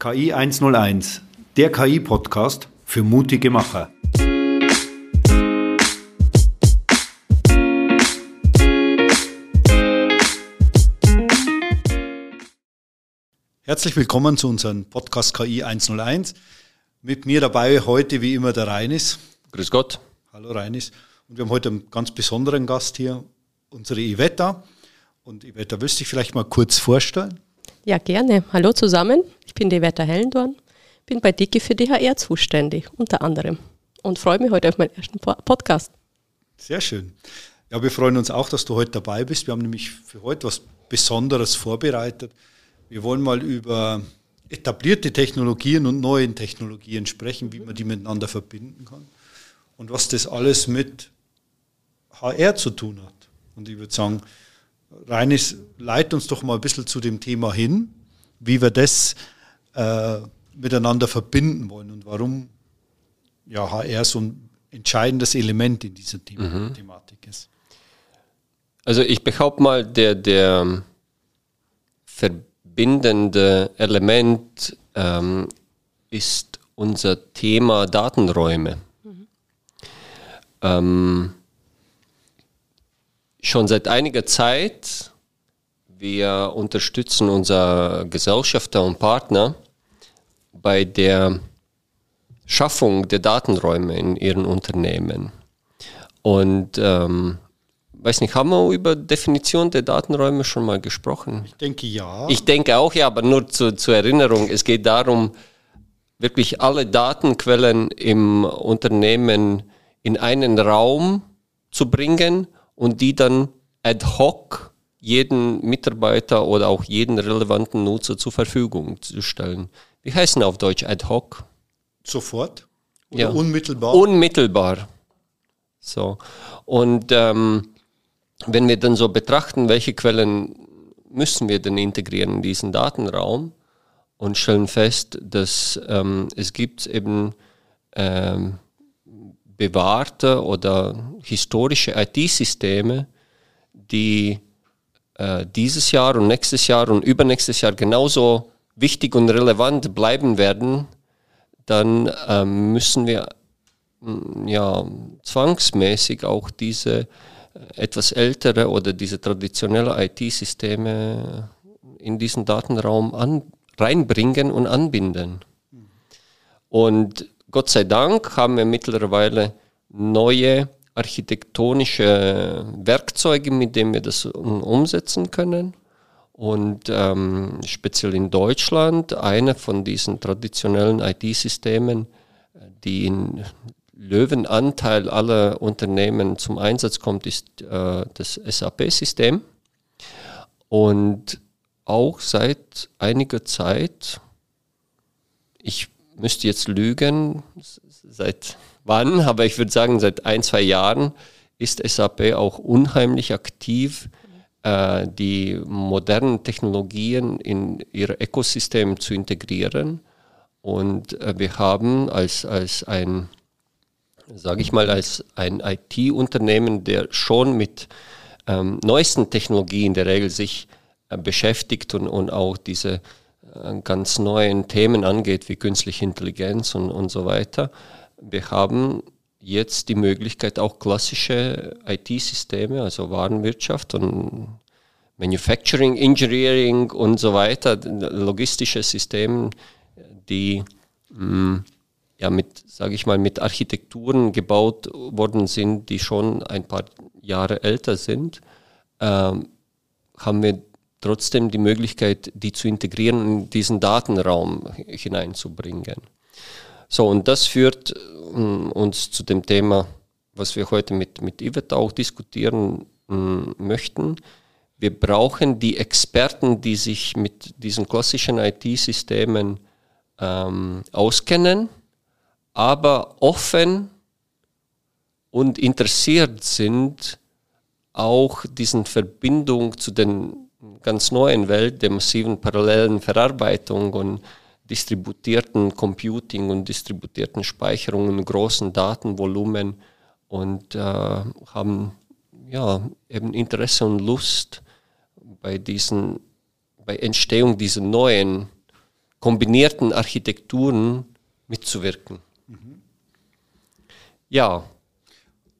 KI 0.00 0.32
101, 0.32 1.22
der 1.56 1.72
KI-Podcast 1.72 2.68
für 2.84 3.02
mutige 3.02 3.50
Macher. 3.50 3.90
Herzlich 13.62 13.96
willkommen 13.96 14.36
zu 14.36 14.48
unserem 14.48 14.84
Podcast 14.84 15.34
KI 15.34 15.64
101. 15.64 16.34
Mit 17.02 17.26
mir 17.26 17.40
dabei 17.40 17.80
heute 17.80 18.22
wie 18.22 18.34
immer 18.34 18.52
der 18.52 18.68
Reinis. 18.68 19.18
Grüß 19.50 19.72
Gott. 19.72 19.98
Hallo 20.32 20.52
Reinis. 20.52 20.92
Und 21.26 21.38
wir 21.38 21.44
haben 21.44 21.50
heute 21.50 21.70
einen 21.70 21.90
ganz 21.90 22.12
besonderen 22.12 22.68
Gast 22.68 22.98
hier, 22.98 23.24
unsere 23.68 24.00
Ivetta. 24.00 24.62
Und 25.24 25.42
Ivetta, 25.42 25.80
willst 25.80 25.98
du 25.98 26.04
dich 26.04 26.08
vielleicht 26.08 26.36
mal 26.36 26.44
kurz 26.44 26.78
vorstellen? 26.78 27.40
Ja, 27.88 27.96
gerne. 27.96 28.44
Hallo 28.52 28.74
zusammen. 28.74 29.24
Ich 29.46 29.54
bin 29.54 29.70
die 29.70 29.80
Wetta 29.80 30.02
Hellendorn, 30.02 30.56
bin 31.06 31.22
bei 31.22 31.32
Dicke 31.32 31.58
für 31.58 31.74
DHR 31.74 32.16
zuständig, 32.16 32.86
unter 32.98 33.22
anderem. 33.22 33.56
Und 34.02 34.18
freue 34.18 34.38
mich 34.38 34.50
heute 34.50 34.68
auf 34.68 34.76
meinen 34.76 34.94
ersten 34.94 35.18
Podcast. 35.18 35.90
Sehr 36.58 36.82
schön. 36.82 37.14
Ja, 37.70 37.82
wir 37.82 37.90
freuen 37.90 38.18
uns 38.18 38.30
auch, 38.30 38.50
dass 38.50 38.66
du 38.66 38.74
heute 38.74 38.90
dabei 38.90 39.24
bist. 39.24 39.46
Wir 39.46 39.52
haben 39.52 39.62
nämlich 39.62 39.90
für 39.90 40.22
heute 40.22 40.48
was 40.48 40.60
Besonderes 40.90 41.54
vorbereitet. 41.54 42.30
Wir 42.90 43.02
wollen 43.02 43.22
mal 43.22 43.42
über 43.42 44.02
etablierte 44.50 45.10
Technologien 45.10 45.86
und 45.86 45.98
neue 45.98 46.34
Technologien 46.34 47.06
sprechen, 47.06 47.54
wie 47.54 47.60
man 47.60 47.74
die 47.74 47.84
miteinander 47.84 48.28
verbinden 48.28 48.84
kann 48.84 49.08
und 49.78 49.90
was 49.90 50.08
das 50.08 50.26
alles 50.26 50.68
mit 50.68 51.08
HR 52.20 52.54
zu 52.54 52.68
tun 52.68 53.00
hat. 53.02 53.28
Und 53.56 53.66
ich 53.66 53.78
würde 53.78 53.94
sagen, 53.94 54.20
Reinis, 55.06 55.56
leit 55.76 56.14
uns 56.14 56.26
doch 56.26 56.42
mal 56.42 56.54
ein 56.54 56.60
bisschen 56.60 56.86
zu 56.86 57.00
dem 57.00 57.20
Thema 57.20 57.52
hin, 57.52 57.92
wie 58.40 58.60
wir 58.60 58.70
das 58.70 59.14
äh, 59.74 60.18
miteinander 60.54 61.08
verbinden 61.08 61.70
wollen 61.70 61.90
und 61.90 62.06
warum 62.06 62.48
ja, 63.46 63.70
HR 63.70 64.04
so 64.04 64.20
ein 64.20 64.48
entscheidendes 64.70 65.34
Element 65.34 65.84
in 65.84 65.94
dieser 65.94 66.24
Thema 66.24 66.48
mhm. 66.48 66.74
Thematik 66.74 67.26
ist. 67.26 67.48
Also 68.84 69.02
ich 69.02 69.22
behaupte 69.24 69.62
mal, 69.62 69.84
der, 69.84 70.14
der 70.14 70.82
verbindende 72.04 73.70
Element 73.76 74.76
ähm, 74.94 75.48
ist 76.10 76.58
unser 76.74 77.32
Thema 77.32 77.86
Datenräume. 77.86 78.78
Mhm. 79.02 79.26
Ähm, 80.62 81.34
schon 83.48 83.68
seit 83.68 83.88
einiger 83.88 84.26
Zeit. 84.26 85.10
Wir 85.98 86.52
unterstützen 86.54 87.28
unsere 87.28 88.06
Gesellschafter 88.08 88.84
und 88.84 88.98
Partner 88.98 89.54
bei 90.52 90.84
der 90.84 91.40
Schaffung 92.46 93.08
der 93.08 93.18
Datenräume 93.18 93.96
in 93.96 94.16
ihren 94.16 94.46
Unternehmen. 94.46 95.32
Und 96.22 96.78
ähm, 96.78 97.38
weiß 97.92 98.20
nicht, 98.20 98.34
haben 98.34 98.50
wir 98.50 98.70
über 98.70 98.94
Definition 98.94 99.70
der 99.70 99.82
Datenräume 99.82 100.44
schon 100.44 100.64
mal 100.64 100.80
gesprochen? 100.80 101.42
Ich 101.46 101.54
denke 101.54 101.86
ja. 101.86 102.26
Ich 102.28 102.44
denke 102.44 102.76
auch 102.76 102.94
ja, 102.94 103.06
aber 103.06 103.22
nur 103.22 103.48
zu, 103.48 103.72
zur 103.72 103.96
Erinnerung, 103.96 104.48
es 104.48 104.64
geht 104.64 104.86
darum, 104.86 105.32
wirklich 106.18 106.60
alle 106.60 106.86
Datenquellen 106.86 107.90
im 107.92 108.44
Unternehmen 108.44 109.64
in 110.02 110.16
einen 110.16 110.58
Raum 110.58 111.22
zu 111.70 111.90
bringen 111.90 112.46
und 112.78 113.00
die 113.00 113.14
dann 113.14 113.48
ad 113.82 114.06
hoc 114.06 114.72
jeden 115.00 115.64
Mitarbeiter 115.64 116.46
oder 116.46 116.68
auch 116.68 116.84
jeden 116.84 117.18
relevanten 117.18 117.84
Nutzer 117.84 118.16
zur 118.16 118.32
Verfügung 118.32 119.02
zu 119.02 119.20
stellen. 119.20 119.68
Wie 120.02 120.12
heißen 120.12 120.42
auf 120.42 120.58
Deutsch 120.58 120.84
ad 120.84 121.06
hoc? 121.08 121.44
Sofort? 122.04 122.68
Oder 123.10 123.20
ja. 123.20 123.28
unmittelbar? 123.30 123.94
Unmittelbar. 123.94 124.88
So. 125.80 126.18
Und 126.64 127.06
ähm, 127.10 127.68
wenn 128.46 128.68
wir 128.68 128.78
dann 128.78 128.94
so 128.94 129.08
betrachten, 129.08 129.68
welche 129.68 129.94
Quellen 129.94 130.54
müssen 131.10 131.48
wir 131.48 131.58
denn 131.58 131.78
integrieren 131.78 132.36
in 132.36 132.42
diesen 132.42 132.70
Datenraum 132.70 133.52
und 134.18 134.38
stellen 134.38 134.68
fest, 134.68 135.18
dass 135.20 135.80
ähm, 135.88 136.28
es 136.36 136.52
gibt 136.52 136.86
eben 136.86 137.34
ähm, 137.96 138.58
bewahrte 139.58 140.42
oder 140.42 141.12
historische 141.22 141.92
IT-Systeme, 141.94 143.06
die 143.74 144.38
äh, 145.14 145.44
dieses 145.44 145.90
Jahr 145.90 146.16
und 146.16 146.28
nächstes 146.28 146.66
Jahr 146.68 146.88
und 146.88 147.04
übernächstes 147.04 147.60
Jahr 147.60 147.72
genauso 147.72 148.52
wichtig 148.76 149.14
und 149.14 149.28
relevant 149.28 149.94
bleiben 149.94 150.38
werden, 150.38 150.86
dann 151.66 152.10
ähm, 152.28 152.72
müssen 152.72 153.06
wir 153.06 153.28
mm, 154.00 154.46
ja 154.46 154.84
zwangsmäßig 155.24 156.24
auch 156.24 156.50
diese 156.50 157.00
äh, 157.00 157.06
etwas 157.74 158.12
ältere 158.12 158.70
oder 158.70 158.92
diese 158.92 159.20
traditionelle 159.20 159.96
IT-Systeme 160.04 161.50
in 161.98 162.18
diesen 162.20 162.44
Datenraum 162.44 163.12
an, 163.12 163.42
reinbringen 163.76 164.52
und 164.52 164.68
anbinden. 164.68 165.40
Und 166.68 167.26
Gott 167.50 167.70
sei 167.70 167.84
Dank 167.84 168.36
haben 168.36 168.56
wir 168.58 168.66
mittlerweile 168.66 169.54
neue 169.88 170.68
architektonische 170.94 172.66
Werkzeuge, 172.76 173.50
mit 173.50 173.74
denen 173.74 173.94
wir 173.94 174.02
das 174.02 174.26
umsetzen 174.26 175.30
können. 175.30 175.74
Und 176.32 176.88
ähm, 176.88 177.60
speziell 177.64 178.14
in 178.14 178.30
Deutschland, 178.30 179.14
eine 179.14 179.54
von 179.54 179.82
diesen 179.82 180.20
traditionellen 180.20 181.00
IT-Systemen, 181.00 182.06
die 182.84 183.06
in 183.06 183.44
Löwenanteil 183.92 185.08
aller 185.08 185.60
Unternehmen 185.60 186.38
zum 186.38 186.58
Einsatz 186.58 187.00
kommt, 187.00 187.26
ist 187.26 187.62
äh, 187.62 188.04
das 188.14 188.34
SAP-System. 188.34 189.40
Und 190.68 191.40
auch 191.84 192.20
seit 192.20 192.90
einiger 192.98 193.44
Zeit, 193.44 194.20
ich 195.60 195.88
müsste 196.18 196.46
jetzt 196.46 196.68
lügen, 196.68 197.42
seit 198.08 198.56
wann, 198.84 199.20
aber 199.20 199.44
ich 199.44 199.58
würde 199.58 199.70
sagen, 199.70 200.00
seit 200.00 200.26
ein, 200.26 200.42
zwei 200.42 200.60
Jahren 200.60 201.12
ist 201.58 201.86
SAP 201.86 202.34
auch 202.34 202.58
unheimlich 202.58 203.32
aktiv, 203.32 204.08
äh, 204.62 205.06
die 205.08 205.60
modernen 205.66 206.44
Technologien 206.44 207.38
in 207.40 207.84
ihr 207.92 208.16
Ökosystem 208.20 208.98
zu 209.00 209.14
integrieren. 209.14 210.00
Und 210.62 211.20
äh, 211.20 211.34
wir 211.36 211.58
haben 211.58 212.08
als, 212.10 212.44
als 212.44 212.84
ein, 212.84 213.28
sage 214.34 214.62
ich 214.62 214.72
mal, 214.72 214.90
als 214.90 215.24
ein 215.34 215.60
IT-Unternehmen, 215.60 216.84
der 216.84 217.08
schon 217.10 217.56
mit 217.56 217.88
ähm, 218.46 218.80
neuesten 218.84 219.30
Technologien 219.30 219.86
in 219.86 219.94
der 219.94 220.06
Regel 220.06 220.30
sich 220.30 220.68
äh, 221.08 221.16
beschäftigt 221.16 221.94
und, 221.94 222.08
und 222.08 222.32
auch 222.32 222.56
diese 222.56 223.00
ganz 223.84 224.18
neuen 224.18 224.68
Themen 224.68 225.04
angeht, 225.04 225.48
wie 225.48 225.56
künstliche 225.56 226.04
Intelligenz 226.04 226.74
und, 226.74 226.90
und 226.90 227.10
so 227.10 227.24
weiter. 227.24 227.70
Wir 228.20 228.50
haben 228.50 229.02
jetzt 229.40 229.88
die 229.88 229.94
Möglichkeit, 229.94 230.58
auch 230.58 230.78
klassische 230.78 231.76
IT-Systeme, 231.86 232.82
also 232.82 233.10
Warenwirtschaft 233.10 233.94
und 233.94 234.58
Manufacturing, 235.16 235.96
Engineering 235.96 236.90
und 236.90 237.18
so 237.18 237.34
weiter, 237.34 237.76
logistische 237.84 238.82
Systeme, 238.82 239.50
die 240.28 240.64
mh, 241.10 241.24
mm, 241.24 241.64
ja 242.18 242.30
mit, 242.30 242.64
sage 242.66 242.94
ich 242.94 243.06
mal, 243.06 243.18
mit 243.18 243.40
Architekturen 243.40 244.32
gebaut 244.32 244.88
worden 244.92 245.46
sind, 245.46 245.88
die 245.88 245.98
schon 245.98 246.42
ein 246.42 246.64
paar 246.64 246.84
Jahre 247.20 247.62
älter 247.62 247.96
sind, 247.96 248.40
ähm, 249.00 249.48
haben 250.16 250.42
wir 250.42 250.62
trotzdem 251.00 251.50
die 251.50 251.58
Möglichkeit, 251.58 252.32
die 252.34 252.52
zu 252.52 252.68
integrieren 252.68 253.20
in 253.20 253.50
diesen 253.50 253.80
Datenraum 253.80 254.68
hineinzubringen. 254.74 255.96
So, 256.88 257.06
und 257.06 257.28
das 257.28 257.46
führt 257.46 257.94
um, 258.32 258.72
uns 258.72 259.10
zu 259.10 259.22
dem 259.22 259.44
Thema, 259.44 259.86
was 260.32 260.56
wir 260.56 260.70
heute 260.70 260.94
mit, 260.94 261.20
mit 261.20 261.42
Yvette 261.42 261.76
auch 261.76 261.92
diskutieren 261.92 262.86
um, 263.06 263.54
möchten. 263.58 264.16
Wir 264.78 264.98
brauchen 264.98 265.58
die 265.58 265.76
Experten, 265.76 266.60
die 266.60 266.76
sich 266.76 267.16
mit 267.16 267.54
diesen 267.62 267.88
klassischen 267.88 268.38
IT-Systemen 268.38 269.60
ähm, 270.20 270.82
auskennen, 270.92 271.68
aber 272.54 273.20
offen 273.20 273.90
und 275.30 275.58
interessiert 275.58 276.42
sind, 276.42 277.18
auch 277.92 278.44
diesen 278.46 278.84
Verbindung 278.84 279.76
zu 279.76 279.90
den 279.90 280.47
ganz 280.82 281.10
neuen 281.12 281.48
Welt 281.48 281.82
der 281.82 281.90
massiven 281.90 282.40
parallelen 282.40 283.00
Verarbeitung 283.00 283.92
und 283.92 284.22
distributierten 284.68 285.74
Computing 285.74 286.50
und 286.50 286.68
distributierten 286.68 287.44
Speicherungen, 287.44 288.24
großen 288.24 288.72
Datenvolumen 288.72 289.74
und 290.28 290.74
äh, 290.74 290.78
haben 290.78 291.92
ja 292.50 292.88
eben 293.08 293.34
Interesse 293.34 293.86
und 293.86 294.00
Lust 294.00 294.62
bei 295.40 295.58
diesen 295.58 296.20
bei 296.84 296.96
Entstehung 296.96 297.58
dieser 297.58 297.82
neuen 297.82 298.48
kombinierten 299.20 299.92
Architekturen 299.92 301.04
mitzuwirken. 301.46 302.18
Mhm. 302.46 302.80
Ja. 304.30 304.64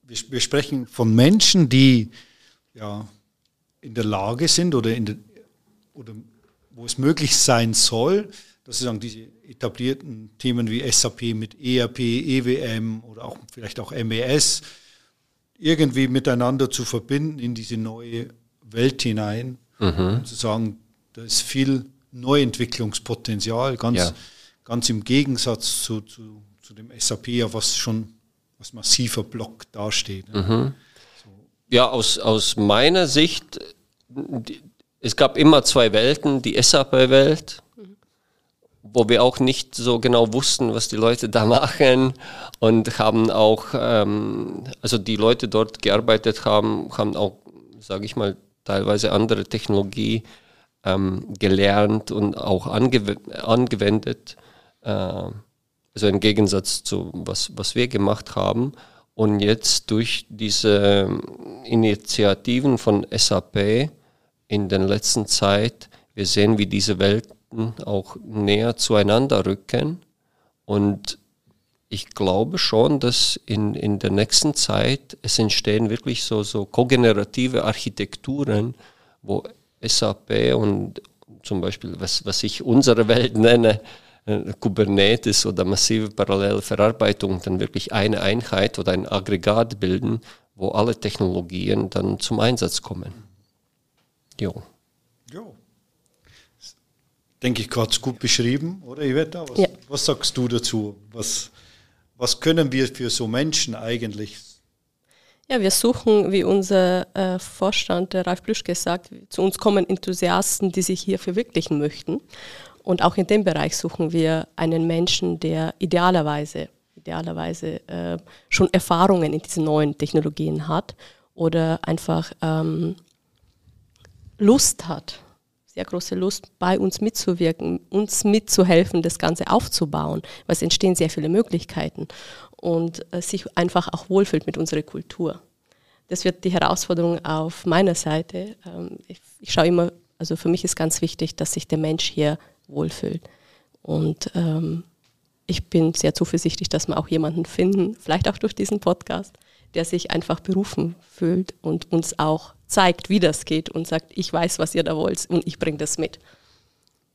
Wir, 0.05 0.17
wir, 0.31 0.41
sprechen 0.41 0.87
von 0.87 1.15
Menschen, 1.15 1.69
die 1.69 2.11
ja, 2.73 3.07
in 3.81 3.95
der 3.95 4.05
Lage 4.05 4.49
sind 4.49 4.75
oder, 4.75 4.95
in 4.95 5.07
der, 5.07 5.17
oder 5.95 6.15
wo 6.71 6.85
es 6.85 6.99
möglich 6.99 7.37
sein 7.37 7.75
soll, 7.75 8.29
dass 8.65 8.79
sie 8.79 8.85
sagen, 8.85 9.01
diese 9.01 9.21
etablierten 9.47 10.31
Themen 10.39 10.69
wie 10.71 10.89
SAP 10.91 11.35
mit 11.35 11.59
ERP, 11.61 12.01
EWM 12.01 13.03
oder 13.05 13.25
auch 13.25 13.39
vielleicht 13.53 13.81
auch 13.81 13.93
MES 13.93 14.63
irgendwie 15.59 16.07
miteinander 16.07 16.71
zu 16.71 16.85
verbinden 16.85 17.39
in 17.39 17.55
diese 17.55 17.77
neue 17.77 18.29
Welt 18.63 19.03
hinein 19.03 19.59
mhm. 19.79 20.19
und 20.19 20.27
zu 20.27 20.35
sagen, 20.35 20.79
da 21.15 21.23
ist 21.23 21.43
viel 21.43 21.87
Neuentwicklungspotenzial, 22.13 23.77
ganz, 23.77 23.99
ja. 23.99 24.13
ganz 24.65 24.89
im 24.89 25.03
Gegensatz 25.03 25.83
zu, 25.83 26.01
zu, 26.03 26.43
zu 26.61 26.75
dem 26.75 26.91
SAP, 26.97 27.29
ja, 27.29 27.53
was 27.53 27.77
schon 27.77 28.15
als 28.59 28.73
massiver 28.73 29.25
Block 29.25 29.71
dasteht. 29.73 30.33
Mhm. 30.33 30.75
Ja, 31.71 31.91
aus, 31.91 32.19
aus 32.19 32.57
meiner 32.57 33.07
Sicht, 33.07 33.59
es 35.01 35.17
gab 35.17 35.37
immer 35.37 35.65
zwei 35.65 35.93
Welten, 35.93 36.41
die 36.41 36.61
SAP-Welt, 36.61 37.63
wo 38.83 39.07
wir 39.09 39.23
auch 39.23 39.39
nicht 39.39 39.75
so 39.75 39.99
genau 40.01 40.33
wussten, 40.33 40.73
was 40.73 40.89
die 40.89 40.97
Leute 40.97 41.29
da 41.29 41.45
machen 41.61 42.15
und 42.59 42.99
haben 42.99 43.31
auch, 43.31 43.67
ähm, 43.75 44.65
also 44.81 44.97
die 44.97 45.17
Leute 45.17 45.49
dort 45.49 45.83
gearbeitet 45.83 46.47
haben, 46.47 46.89
haben 46.97 47.17
auch, 47.17 47.37
sage 47.81 48.07
ich 48.07 48.17
mal, 48.17 48.37
teilweise 48.65 49.13
andere 49.13 49.45
Technologie 49.45 50.23
ähm, 50.85 51.35
gelernt 51.39 52.11
und 52.11 52.37
auch 52.37 52.67
angew 52.67 53.15
angewendet. 53.43 54.37
Äh, 54.83 54.91
also 54.91 56.07
im 56.07 56.21
Gegensatz 56.21 56.83
zu 56.83 57.11
was, 57.13 57.51
was 57.57 57.75
wir 57.75 57.89
gemacht 57.89 58.37
haben. 58.37 58.73
Und 59.19 59.41
jetzt 59.41 59.91
durch 59.91 60.27
diese 60.29 61.09
Initiativen 61.65 62.79
von 62.79 63.05
SAP 63.11 63.91
in 64.47 64.69
der 64.69 64.79
letzten 64.79 65.27
Zeit, 65.27 65.91
wir 66.15 66.25
sehen, 66.25 66.57
wie 66.57 66.67
diese 66.67 67.01
Welten 67.01 67.75
auch 67.85 68.15
näher 68.25 68.77
zueinander 68.77 69.45
rücken. 69.45 70.03
Und 70.67 71.19
ich 71.89 72.11
glaube 72.11 72.59
schon, 72.59 73.01
dass 73.01 73.41
in, 73.45 73.75
in 73.75 73.99
der 73.99 74.13
nächsten 74.13 74.55
Zeit 74.55 75.19
es 75.23 75.41
entstehen 75.41 75.91
wirklich 75.91 76.23
so, 76.23 76.45
so 76.45 76.65
kogenerative 76.65 77.65
Architekturen, 77.65 78.77
wo 79.23 79.43
SAP 79.83 80.55
und 80.55 81.03
zum 81.43 81.61
Beispiel, 81.61 81.97
was, 81.99 82.25
was 82.25 82.45
ich 82.45 82.63
unsere 82.63 83.09
Welt 83.09 83.37
nenne, 83.37 83.81
Kubernetes 84.61 85.47
oder 85.47 85.65
massive 85.65 86.11
parallele 86.11 86.63
Verarbeitung 86.63 87.41
dann 87.43 87.61
wirklich 87.61 87.93
eine 87.93 88.21
Einheit 88.21 88.79
oder 88.79 88.93
ein 88.93 89.07
Aggregat 89.07 89.81
bilden, 89.81 90.21
wo 90.55 90.71
alle 90.71 90.99
Technologien 90.99 91.89
dann 91.91 92.19
zum 92.21 92.41
Einsatz 92.41 92.83
kommen. 92.83 93.13
Jo. 94.41 94.63
Jo. 95.33 95.55
Denke 97.43 97.63
ich 97.63 97.71
gerade 97.71 97.99
gut 98.01 98.19
beschrieben, 98.19 98.83
oder 98.85 99.03
Iveta? 99.03 99.49
Was, 99.49 99.59
ja. 99.59 99.69
was 99.89 100.05
sagst 100.05 100.37
du 100.37 100.49
dazu? 100.49 100.97
Was, 101.13 101.51
was 102.17 102.41
können 102.41 102.73
wir 102.73 102.89
für 102.89 103.11
so 103.11 103.29
Menschen 103.29 103.75
eigentlich? 103.75 104.37
Ja, 105.51 105.61
wir 105.61 105.71
suchen, 105.71 106.31
wie 106.31 106.45
unser 106.45 107.07
äh, 107.17 107.39
Vorstand 107.39 108.13
der 108.13 108.27
Ralf 108.27 108.43
Plüschke 108.43 108.75
sagt, 108.75 109.11
zu 109.31 109.41
uns 109.41 109.57
kommen 109.57 109.89
Enthusiasten, 109.89 110.73
die 110.73 110.83
sich 110.83 111.01
hier 111.01 111.19
verwirklichen 111.19 111.79
möchten. 111.79 112.21
Und 112.89 113.03
auch 113.03 113.19
in 113.19 113.27
dem 113.27 113.45
Bereich 113.45 113.77
suchen 113.77 114.13
wir 114.13 114.49
einen 114.57 114.87
Menschen, 114.87 115.39
der 115.39 115.75
idealerweise, 115.79 116.71
idealerweise 116.97 117.87
äh, 117.87 118.17
schon 118.49 118.73
Erfahrungen 118.73 119.35
in 119.35 119.43
diesen 119.43 119.65
neuen 119.65 119.99
Technologien 119.99 120.69
hat 120.69 120.97
oder 121.35 121.81
einfach 121.83 122.33
ähm, 122.41 122.97
Lust 124.39 124.89
hat, 124.89 125.21
sehr 125.67 125.85
große 125.85 126.15
Lust, 126.15 126.51
bei 126.59 126.79
uns 126.79 127.03
mitzuwirken, 127.03 127.81
uns 127.91 128.25
mitzuhelfen, 128.25 129.03
das 129.03 129.19
Ganze 129.19 129.49
aufzubauen, 129.49 130.23
weil 130.47 130.55
es 130.55 130.63
entstehen 130.63 130.95
sehr 130.95 131.11
viele 131.11 131.29
Möglichkeiten 131.29 132.09
und 132.57 133.05
äh, 133.13 133.21
sich 133.21 133.55
einfach 133.55 133.93
auch 133.93 134.09
wohlfühlt 134.09 134.47
mit 134.47 134.57
unserer 134.57 134.81
Kultur. 134.81 135.43
Das 136.07 136.25
wird 136.25 136.43
die 136.43 136.53
Herausforderung 136.53 137.23
auf 137.23 137.67
meiner 137.67 137.95
Seite. 137.95 138.57
Ähm, 138.65 138.97
ich, 139.09 139.21
ich 139.41 139.53
schaue 139.53 139.67
immer, 139.67 139.93
also 140.17 140.37
für 140.37 140.49
mich 140.49 140.65
ist 140.65 140.75
ganz 140.75 141.03
wichtig, 141.03 141.37
dass 141.37 141.53
sich 141.53 141.69
der 141.69 141.77
Mensch 141.77 142.05
hier 142.05 142.39
wohlfühlt. 142.69 143.23
Und 143.83 144.31
ähm, 144.35 144.85
ich 145.47 145.67
bin 145.67 145.95
sehr 145.95 146.15
zuversichtlich, 146.15 146.69
dass 146.69 146.89
wir 146.89 146.99
auch 146.99 147.09
jemanden 147.09 147.45
finden, 147.45 147.97
vielleicht 147.99 148.29
auch 148.29 148.39
durch 148.39 148.55
diesen 148.55 148.81
Podcast, 148.81 149.35
der 149.75 149.85
sich 149.85 150.11
einfach 150.11 150.41
berufen 150.41 150.95
fühlt 151.11 151.55
und 151.63 151.91
uns 151.91 152.19
auch 152.19 152.55
zeigt, 152.67 153.09
wie 153.09 153.21
das 153.21 153.45
geht 153.45 153.71
und 153.71 153.87
sagt, 153.87 154.13
ich 154.15 154.33
weiß, 154.33 154.59
was 154.59 154.75
ihr 154.75 154.85
da 154.85 154.95
wollt 154.95 155.27
und 155.27 155.47
ich 155.47 155.59
bringe 155.59 155.79
das 155.79 155.99
mit. 155.99 156.19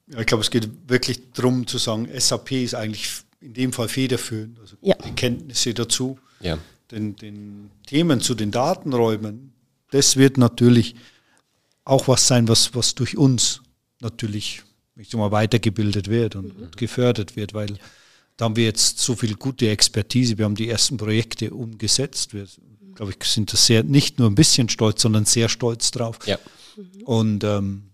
Ja, 0.07 0.19
ich 0.19 0.25
glaube, 0.25 0.43
es 0.43 0.51
geht 0.51 0.69
wirklich 0.87 1.31
darum 1.33 1.67
zu 1.67 1.77
sagen, 1.77 2.09
SAP 2.11 2.51
ist 2.51 2.75
eigentlich 2.75 3.09
in 3.39 3.53
dem 3.53 3.73
Fall 3.73 3.87
federführend, 3.87 4.59
also 4.59 4.75
ja. 4.81 4.95
die 4.95 5.11
Kenntnisse 5.11 5.73
dazu, 5.73 6.17
ja. 6.41 6.57
den, 6.91 7.15
den 7.15 7.69
Themen 7.85 8.19
zu 8.19 8.35
den 8.35 8.51
Datenräumen, 8.51 9.53
das 9.91 10.17
wird 10.17 10.37
natürlich 10.37 10.95
auch 11.85 12.07
was 12.07 12.27
sein, 12.27 12.47
was, 12.47 12.73
was 12.73 12.95
durch 12.95 13.17
uns 13.17 13.61
natürlich 13.99 14.63
ich 14.95 15.09
sag 15.09 15.19
mal, 15.19 15.31
weitergebildet 15.31 16.09
wird 16.09 16.35
und, 16.35 16.57
mhm. 16.57 16.63
und 16.63 16.77
gefördert 16.77 17.35
wird, 17.35 17.53
weil 17.53 17.77
da 18.37 18.45
haben 18.45 18.55
wir 18.55 18.65
jetzt 18.65 18.99
so 18.99 19.15
viel 19.15 19.35
gute 19.35 19.69
Expertise, 19.69 20.37
wir 20.37 20.45
haben 20.45 20.55
die 20.55 20.69
ersten 20.69 20.97
Projekte 20.97 21.53
umgesetzt, 21.53 22.33
wir 22.33 22.47
glaube 22.95 23.13
ich, 23.17 23.27
sind 23.27 23.51
das 23.53 23.65
sehr, 23.65 23.83
nicht 23.83 24.19
nur 24.19 24.29
ein 24.29 24.35
bisschen 24.35 24.69
stolz, 24.69 25.01
sondern 25.01 25.25
sehr 25.25 25.49
stolz 25.49 25.91
drauf. 25.91 26.19
Ja. 26.25 26.37
Und 27.05 27.43
ähm, 27.43 27.89